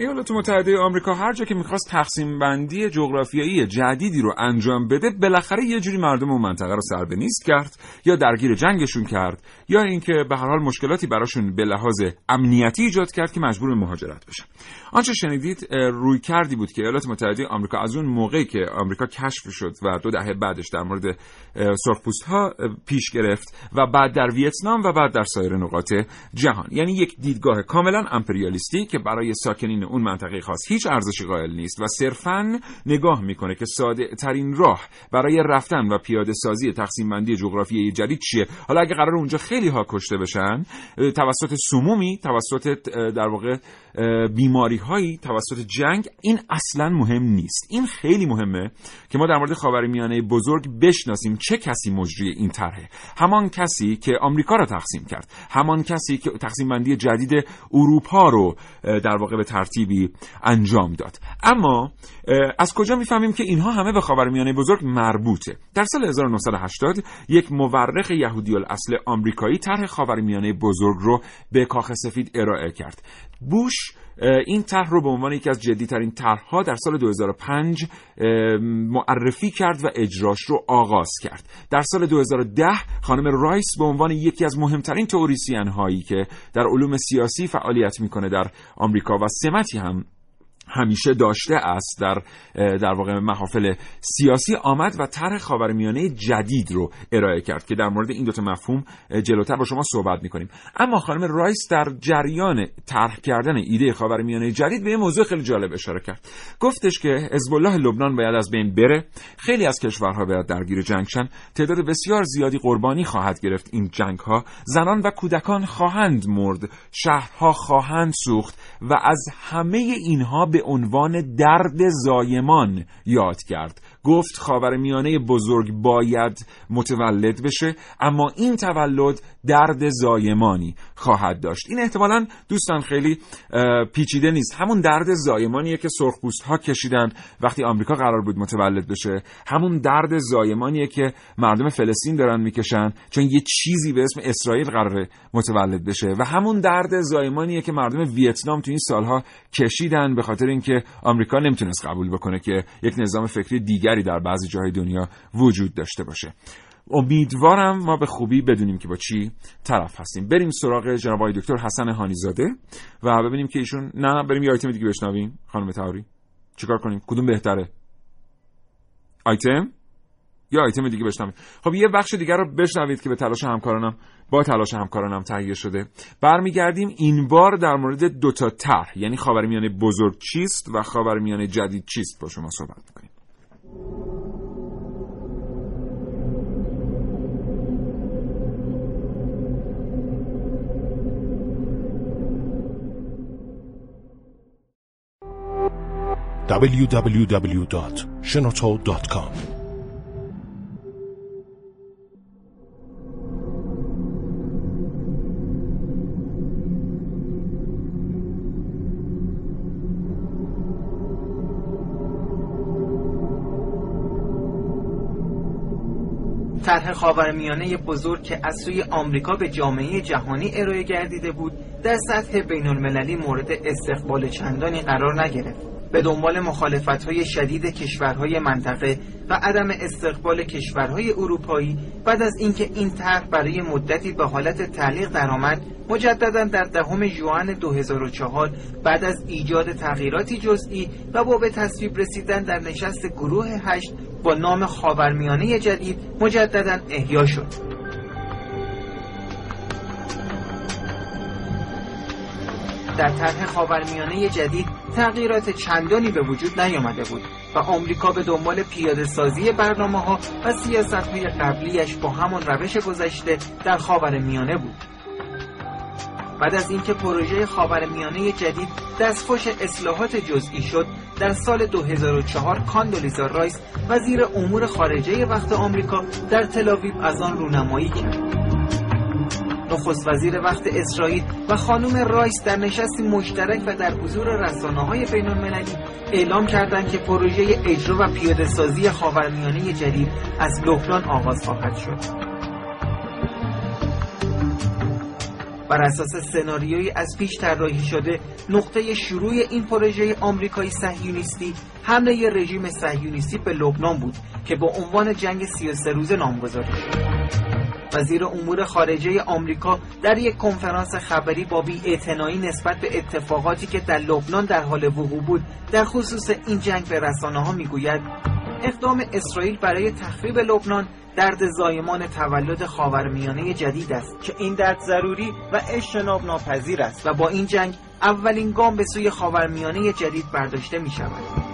ایالات 0.00 0.30
متحده 0.30 0.78
آمریکا 0.78 1.14
هر 1.14 1.32
جا 1.32 1.44
که 1.44 1.54
می‌خواست 1.54 1.90
تقسیم 1.90 2.38
بندی 2.38 2.90
جغرافیایی 2.90 3.66
جدیدی 3.66 4.22
رو 4.22 4.34
انجام 4.38 4.88
بده 4.88 5.10
بالاخره 5.10 5.64
یه 5.64 5.80
جوری 5.80 5.96
مردم 5.96 6.30
اون 6.30 6.42
منطقه 6.42 6.74
رو 6.74 6.80
سر 6.80 7.04
به 7.04 7.16
نیست 7.16 7.44
کرد 7.44 7.76
یا 8.04 8.16
درگیر 8.16 8.54
جنگشون 8.54 9.04
کرد 9.04 9.42
یا 9.68 9.82
اینکه 9.82 10.12
به 10.28 10.36
هر 10.36 10.46
حال 10.46 10.62
مشکلاتی 10.62 11.06
براشون 11.06 11.54
به 11.54 11.64
لحاظ 11.64 12.02
امنیتی 12.28 12.82
ایجاد 12.82 13.12
کرد 13.12 13.32
که 13.32 13.40
مجبور 13.40 13.68
به 13.68 13.80
مهاجرت 13.80 14.26
بشن. 14.26 14.44
آنچه 14.92 15.14
شنیدید 15.14 15.68
روی 15.70 16.18
کردی 16.18 16.56
بود 16.56 16.72
که 16.72 16.82
ایالات 16.82 17.08
متحده 17.08 17.46
آمریکا 17.46 17.78
از 17.78 17.96
اون 17.96 18.06
موقعی 18.06 18.44
که 18.44 18.66
آمریکا 18.72 19.06
کشف 19.06 19.50
شد 19.50 19.72
و 19.82 19.98
دو 20.02 20.10
دهه 20.10 20.34
بعدش 20.34 20.68
در 20.72 20.82
مورد 20.82 21.18
سرخپوست 21.84 22.22
ها 22.22 22.54
پیش 22.86 23.10
گرفت 23.10 23.70
و 23.72 23.86
بعد 23.86 24.14
در 24.14 24.30
ویتنام 24.34 24.82
و 24.84 24.92
بعد 24.92 25.12
در 25.14 25.24
سایر 25.24 25.56
نقاط 25.56 25.92
جهان. 26.34 26.68
یعنی 26.70 26.92
یک 26.92 27.16
دیدگاه 27.20 27.62
کاملا 27.62 28.04
امپریالیستی 28.10 28.86
که 28.86 28.98
برای 28.98 29.32
ساکنین 29.34 29.89
اون 29.90 30.02
منطقه 30.02 30.40
خاص. 30.40 30.68
هیچ 30.68 30.86
ارزشی 30.86 31.24
قائل 31.24 31.50
نیست 31.50 31.80
و 31.80 31.86
صرفا 31.86 32.60
نگاه 32.86 33.20
می‌کنه 33.22 33.54
که 33.54 33.64
ساده 33.64 34.08
ترین 34.20 34.56
راه 34.56 34.80
برای 35.12 35.42
رفتن 35.44 35.88
و 35.92 35.98
پیاده 35.98 36.32
سازی 36.32 36.72
تقسیم 36.72 37.10
بندی 37.10 37.36
جغرافیایی 37.36 37.92
جدید 37.92 38.18
چیه. 38.18 38.46
حالا 38.68 38.80
اگه 38.80 38.94
قرار 38.94 39.14
اونجا 39.14 39.38
خیلی 39.38 39.68
ها 39.68 39.86
کشته 39.88 40.16
بشن 40.16 40.62
توسط 40.96 41.54
سمومی 41.70 42.18
توسط 42.18 42.88
در 42.90 43.28
واقع 43.28 43.56
بیماری 44.26 44.76
هایی 44.76 45.18
توسط 45.18 45.66
جنگ 45.66 46.08
این 46.22 46.38
اصلا 46.50 46.88
مهم 46.88 47.22
نیست. 47.22 47.66
این 47.70 47.86
خیلی 47.86 48.26
مهمه 48.26 48.70
که 49.10 49.18
ما 49.18 49.26
در 49.26 49.38
مورد 49.38 49.52
خاورمیانه 49.52 50.22
بزرگ 50.22 50.80
بشناسیم 50.82 51.36
چه 51.36 51.56
کسی 51.56 51.90
مجری 51.90 52.30
این 52.30 52.48
طرحه. 52.48 52.88
همان 53.16 53.48
کسی 53.48 53.96
که 53.96 54.12
آمریکا 54.20 54.56
را 54.56 54.66
تقسیم 54.66 55.04
کرد. 55.04 55.32
همان 55.50 55.82
کسی 55.82 56.18
که 56.18 56.30
تقسیم 56.30 56.68
بندی 56.68 56.96
جدید 56.96 57.48
اروپا 57.72 58.28
رو 58.28 58.56
در 58.82 59.16
واقع 59.20 59.36
به 59.36 59.44
ترتیبی 59.80 60.12
انجام 60.42 60.92
داد. 60.92 61.16
اما 61.42 61.92
از 62.58 62.74
کجا 62.74 62.96
می‌فهمیم 62.96 63.32
که 63.32 63.42
اینها 63.42 63.70
همه 63.70 63.92
به 63.92 64.00
خاورمیانه 64.00 64.52
بزرگ 64.52 64.84
مربوطه؟ 64.84 65.56
در 65.74 65.84
سال 65.84 66.04
1980 66.04 66.96
یک 67.28 67.52
مورخ 67.52 68.10
یهودی 68.10 68.54
الاصل 68.54 68.96
آمریکایی 69.06 69.58
طرح 69.58 69.86
خاورمیانه 69.86 70.52
بزرگ 70.52 70.96
رو 71.00 71.20
به 71.52 71.64
کاخ 71.64 71.92
سفید 71.94 72.30
ارائه 72.34 72.70
کرد. 72.70 73.02
بوش 73.50 73.74
این 74.46 74.62
طرح 74.62 74.90
رو 74.90 75.02
به 75.02 75.08
عنوان 75.08 75.32
یکی 75.32 75.50
از 75.50 75.60
جدیترین 75.62 76.10
طرحها 76.10 76.62
در 76.62 76.76
سال 76.84 76.98
2005 76.98 77.84
اه، 78.18 78.56
معرفی 78.60 79.50
کرد 79.50 79.84
و 79.84 79.88
اجراش 79.94 80.40
رو 80.40 80.64
آغاز 80.68 81.10
کرد. 81.22 81.48
در 81.70 81.82
سال 81.82 82.06
2010 82.06 82.66
خانم 83.02 83.42
رایس 83.42 83.78
به 83.78 83.84
عنوان 83.84 84.10
یکی 84.10 84.44
از 84.44 84.58
مهمترین 84.58 85.06
تئوریسین 85.06 85.68
هایی 85.68 86.02
که 86.02 86.26
در 86.54 86.64
علوم 86.66 86.96
سیاسی 86.96 87.46
فعالیت 87.46 88.00
می‌کنه 88.00 88.28
در 88.28 88.50
آمریکا 88.76 89.14
و 89.14 89.28
سمتی 89.28 89.78
هم 89.78 90.04
همیشه 90.70 91.14
داشته 91.14 91.54
است 91.54 91.98
در 92.00 92.22
در 92.54 92.92
واقع 92.92 93.18
محافل 93.18 93.74
سیاسی 94.00 94.54
آمد 94.54 94.96
و 94.98 95.06
طرح 95.06 95.38
خاورمیانه 95.38 96.08
جدید 96.08 96.72
رو 96.72 96.90
ارائه 97.12 97.40
کرد 97.40 97.66
که 97.66 97.74
در 97.74 97.88
مورد 97.88 98.10
این 98.10 98.24
دوتا 98.24 98.42
مفهوم 98.42 98.84
اه، 99.10 99.22
جلوتر 99.22 99.56
با 99.56 99.64
شما 99.64 99.82
صحبت 99.92 100.22
می‌کنیم. 100.22 100.48
اما 100.76 100.98
خانم 100.98 101.22
رایس 101.22 101.68
در 101.70 101.84
جریان 102.00 102.66
طرح 102.86 103.16
کردن 103.16 103.56
ایده 103.56 103.92
خاورمیانه 103.92 104.50
جدید 104.50 104.84
به 104.84 104.90
یه 104.90 104.96
موضوع 104.96 105.24
خیلی 105.24 105.42
جالب 105.42 105.72
اشاره 105.72 106.00
کرد. 106.00 106.28
گفتش 106.60 106.98
که 106.98 107.28
حزب 107.32 107.54
الله 107.54 107.76
لبنان 107.76 108.16
باید 108.16 108.34
از 108.34 108.50
بین 108.50 108.74
بره 108.74 109.04
خیلی 109.38 109.66
از 109.66 109.78
کشورها 109.82 110.24
باید 110.24 110.46
درگیر 110.46 110.82
جنگ 110.82 111.06
شن 111.08 111.28
تعداد 111.54 111.86
بسیار 111.86 112.22
زیادی 112.22 112.58
قربانی 112.58 113.04
خواهد 113.04 113.40
گرفت. 113.40 113.70
این 113.72 113.88
جنگ 113.92 114.18
ها 114.18 114.44
زنان 114.64 115.00
و 115.00 115.10
کودکان 115.10 115.64
خواهند 115.64 116.28
مرد 116.28 116.70
شهرها 116.92 117.52
خواهند 117.52 118.12
سوخت 118.24 118.58
و 118.82 118.94
از 119.02 119.24
همه 119.40 119.78
اینها 119.78 120.46
به 120.46 120.59
عنوان 120.64 121.34
درد 121.36 121.88
زایمان 122.04 122.84
یاد 123.06 123.42
کرد. 123.48 123.80
گفت 124.04 124.38
خاورمیانه 124.38 125.18
بزرگ 125.18 125.72
باید 125.72 126.46
متولد 126.70 127.42
بشه 127.42 127.74
اما 128.00 128.30
این 128.36 128.56
تولد 128.56 129.20
درد 129.46 129.88
زایمانی 129.88 130.74
خواهد 130.94 131.40
داشت. 131.40 131.66
این 131.68 131.80
احتمالا 131.80 132.26
دوستان 132.48 132.80
خیلی 132.80 133.18
پیچیده 133.92 134.30
نیست. 134.30 134.54
همون 134.58 134.80
درد 134.80 135.06
زایمانیه 135.14 135.76
که 135.76 135.88
سرخپوست 135.98 136.42
ها 136.42 136.58
کشیدن 136.58 137.08
وقتی 137.40 137.64
آمریکا 137.64 137.94
قرار 137.94 138.20
بود 138.20 138.38
متولد 138.38 138.88
بشه. 138.88 139.22
همون 139.46 139.78
درد 139.78 140.18
زایمانیه 140.18 140.86
که 140.86 141.12
مردم 141.38 141.68
فلسطین 141.68 142.16
دارن 142.16 142.40
می‌کشن 142.40 142.92
چون 143.10 143.24
یه 143.24 143.40
چیزی 143.40 143.92
به 143.92 144.02
اسم 144.02 144.20
اسرائیل 144.24 144.70
قراره 144.70 145.08
متولد 145.34 145.84
بشه. 145.84 146.14
و 146.18 146.24
همون 146.24 146.60
درد 146.60 147.00
زایمانیه 147.00 147.62
که 147.62 147.72
مردم 147.72 148.14
ویتنام 148.14 148.60
تو 148.60 148.70
این 148.70 148.78
سالها 148.78 149.22
کشیدن 149.52 150.14
به 150.14 150.22
خاطر 150.22 150.46
اینکه 150.46 150.82
آمریکا 151.02 151.38
نمی‌تونست 151.38 151.86
قبول 151.86 152.10
بکنه 152.10 152.38
که 152.38 152.64
یک 152.82 152.94
نظام 152.98 153.26
فکری 153.26 153.60
دیگری 153.60 154.02
در 154.02 154.18
بعضی 154.18 154.48
جاهای 154.48 154.70
دنیا 154.70 155.08
وجود 155.34 155.74
داشته 155.74 156.04
باشه. 156.04 156.34
امیدوارم 156.90 157.78
ما 157.78 157.96
به 157.96 158.06
خوبی 158.06 158.42
بدونیم 158.42 158.78
که 158.78 158.88
با 158.88 158.96
چی 158.96 159.30
طرف 159.64 160.00
هستیم. 160.00 160.28
بریم 160.28 160.50
سراغ 160.50 160.94
جناب 160.94 161.16
آقای 161.16 161.32
دکتر 161.32 161.56
حسن 161.56 161.88
هانیزاده 161.88 162.44
و 163.02 163.22
ببینیم 163.22 163.46
که 163.46 163.58
ایشون 163.58 163.92
نه 163.94 164.22
بریم 164.22 164.42
یه 164.42 164.50
آیتم 164.50 164.72
دیگه 164.72 164.86
بشنویم. 164.86 165.38
خانم 165.46 165.70
تهاری 165.70 166.04
چیکار 166.56 166.78
کنیم؟ 166.78 167.00
کدوم 167.06 167.26
بهتره؟ 167.26 167.68
آیتم؟ 169.24 169.68
یا 170.50 170.62
آیتم 170.62 170.88
دیگه 170.88 171.04
بشنویم. 171.04 171.34
خب 171.64 171.74
یه 171.74 171.88
بخش 171.88 172.14
دیگر 172.14 172.36
رو 172.36 172.54
بشنوید 172.54 173.00
که 173.00 173.08
به 173.08 173.16
تلاش 173.16 173.44
همکارانم 173.44 173.96
با 174.30 174.42
تلاش 174.42 174.74
همکارانم 174.74 175.22
تهیه 175.22 175.54
شده. 175.54 175.86
برمیگردیم 176.20 176.94
این 176.98 177.28
بار 177.28 177.56
در 177.56 177.76
مورد 177.76 178.04
دوتا 178.04 178.50
طرح. 178.50 178.98
یعنی 178.98 179.16
خاورمیانه 179.16 179.68
بزرگ 179.68 180.18
چیست 180.18 180.68
و 180.74 180.82
خاورمیانه 180.82 181.46
جدید 181.46 181.84
چیست 181.84 182.20
با 182.22 182.28
شما 182.28 182.48
صحبت 182.50 182.78
می‌کنیم. 182.88 183.09
www.shenoto.com 196.50 199.30
طرح 216.64 216.92
خاورمیانه 216.92 217.76
بزرگ 217.76 218.22
که 218.22 218.40
از 218.42 218.56
سوی 218.64 218.82
آمریکا 218.82 219.36
به 219.36 219.48
جامعه 219.48 220.00
جهانی 220.00 220.50
ارائه 220.54 220.82
گردیده 220.82 221.32
بود 221.32 221.52
در 221.82 221.96
سطح 222.08 222.40
بین 222.40 222.66
المللی 222.66 223.16
مورد 223.16 223.50
استقبال 223.64 224.28
چندانی 224.28 224.80
قرار 224.80 225.22
نگرفت. 225.22 225.69
به 225.92 226.02
دنبال 226.02 226.40
مخالفت 226.40 227.04
های 227.04 227.24
شدید 227.24 227.66
کشورهای 227.66 228.38
منطقه 228.38 228.98
و 229.28 229.34
عدم 229.34 229.70
استقبال 229.70 230.42
کشورهای 230.42 231.12
اروپایی 231.12 231.78
بعد 232.04 232.22
از 232.22 232.36
اینکه 232.38 232.70
این 232.74 232.90
طرح 232.90 233.28
برای 233.28 233.60
مدتی 233.60 234.12
به 234.12 234.26
حالت 234.26 234.62
تعلیق 234.62 235.08
درآمد 235.08 235.62
مجددا 235.88 236.44
در 236.44 236.64
دهم 236.64 237.06
ژوئن 237.06 237.46
2004 237.46 238.50
بعد 238.84 239.04
از 239.04 239.24
ایجاد 239.26 239.72
تغییراتی 239.72 240.38
جزئی 240.38 240.88
و 241.14 241.24
با 241.24 241.38
به 241.38 241.50
تصویب 241.50 241.98
رسیدن 241.98 242.42
در 242.42 242.58
نشست 242.58 243.06
گروه 243.06 243.46
هشت 243.46 243.92
با 244.22 244.34
نام 244.34 244.66
خاورمیانه 244.66 245.58
جدید 245.58 245.98
مجددا 246.20 246.78
احیا 246.90 247.26
شد. 247.26 247.79
در 252.96 253.08
طرح 253.08 253.46
خاورمیانه 253.46 254.28
جدید 254.28 254.66
تغییرات 254.96 255.50
چندانی 255.50 256.10
به 256.10 256.22
وجود 256.22 256.60
نیامده 256.60 257.02
بود 257.04 257.22
و 257.54 257.58
آمریکا 257.58 258.12
به 258.12 258.22
دنبال 258.22 258.62
پیاده 258.62 259.04
سازی 259.04 259.52
برنامه 259.52 259.98
ها 259.98 260.18
و 260.44 260.52
سیاست 260.52 260.94
های 260.94 261.24
قبلیش 261.24 261.94
با 261.94 262.08
همان 262.08 262.42
روش 262.46 262.76
گذشته 262.76 263.38
در 263.64 263.76
خاورمیانه 263.76 264.56
بود. 264.56 264.84
بعد 266.40 266.54
از 266.54 266.70
اینکه 266.70 266.94
پروژه 266.94 267.46
خاورمیانه 267.46 268.32
جدید 268.32 268.68
دستخوش 269.00 269.46
اصلاحات 269.46 270.16
جزئی 270.16 270.62
شد 270.62 270.86
در 271.20 271.32
سال 271.32 271.66
2004 271.66 272.58
کاندولیزا 272.58 273.26
رایس 273.26 273.60
وزیر 273.88 274.24
امور 274.24 274.66
خارجه 274.66 275.26
وقت 275.26 275.52
آمریکا 275.52 276.04
در 276.30 276.42
تلاویو 276.42 277.00
از 277.02 277.22
آن 277.22 277.38
رونمایی 277.38 277.88
کرد. 277.88 278.39
نخست 279.70 280.08
وزیر 280.08 280.40
وقت 280.40 280.66
اسرائیل 280.66 281.22
و 281.48 281.56
خانم 281.56 281.96
رایس 281.96 282.42
در 282.44 282.56
نشستی 282.56 283.02
مشترک 283.02 283.62
و 283.66 283.76
در 283.76 283.90
حضور 283.90 284.26
رسانه 284.26 284.80
های 284.80 285.06
بین 285.06 285.28
اعلام 286.12 286.46
کردند 286.46 286.88
که 286.88 286.98
پروژه 286.98 287.58
اجرا 287.66 287.96
و 288.00 288.12
پیاده 288.12 288.44
سازی 288.44 288.90
خاورمیانه 288.90 289.72
جدید 289.72 290.08
از 290.38 290.60
لبنان 290.66 291.04
آغاز 291.04 291.44
خواهد 291.44 291.76
شد. 291.76 292.30
بر 295.70 295.82
اساس 295.82 296.16
سناریویی 296.32 296.90
از 296.90 297.16
پیش 297.18 297.38
طراحی 297.38 297.78
شده 297.78 298.20
نقطه 298.48 298.94
شروع 298.94 299.32
این 299.50 299.64
پروژه 299.64 300.16
آمریکایی 300.20 300.70
صهیونیستی 300.70 301.54
حمله 301.82 302.30
رژیم 302.30 302.68
صهیونیستی 302.68 303.38
به 303.38 303.52
لبنان 303.52 303.98
بود 303.98 304.14
که 304.44 304.56
با 304.56 304.68
عنوان 304.68 305.14
جنگ 305.14 305.44
33 305.44 305.92
روزه 305.92 306.16
نامگذاری 306.16 306.72
شد 306.72 307.49
وزیر 307.94 308.24
امور 308.24 308.64
خارجه 308.64 309.22
آمریکا 309.22 309.78
در 310.02 310.18
یک 310.18 310.36
کنفرانس 310.36 310.94
خبری 310.94 311.44
با 311.44 311.62
بی‌اعتنایی 311.62 312.38
نسبت 312.38 312.76
به 312.76 312.98
اتفاقاتی 312.98 313.66
که 313.66 313.80
در 313.80 313.98
لبنان 313.98 314.44
در 314.44 314.62
حال 314.62 314.84
وقوع 314.84 315.22
بود 315.22 315.42
در 315.72 315.84
خصوص 315.84 316.30
این 316.46 316.60
جنگ 316.60 316.84
به 316.84 317.00
رسانه 317.00 317.44
ها 317.44 317.52
می‌گوید 317.52 318.00
اقدام 318.62 319.04
اسرائیل 319.12 319.58
برای 319.58 319.90
تخریب 319.90 320.38
لبنان 320.38 320.88
درد 321.16 321.46
زایمان 321.58 322.06
تولد 322.06 322.64
خاورمیانه 322.64 323.54
جدید 323.54 323.92
است 323.92 324.20
که 324.22 324.34
این 324.38 324.54
درد 324.54 324.80
ضروری 324.80 325.32
و 325.52 325.60
اجتناب 325.70 326.24
ناپذیر 326.24 326.82
است 326.82 327.06
و 327.06 327.14
با 327.14 327.28
این 327.28 327.46
جنگ 327.46 327.74
اولین 328.02 328.52
گام 328.52 328.76
به 328.76 328.84
سوی 328.84 329.10
خاورمیانه 329.10 329.92
جدید 329.92 330.24
برداشته 330.32 330.78
می 330.78 330.90
شود. 330.90 331.49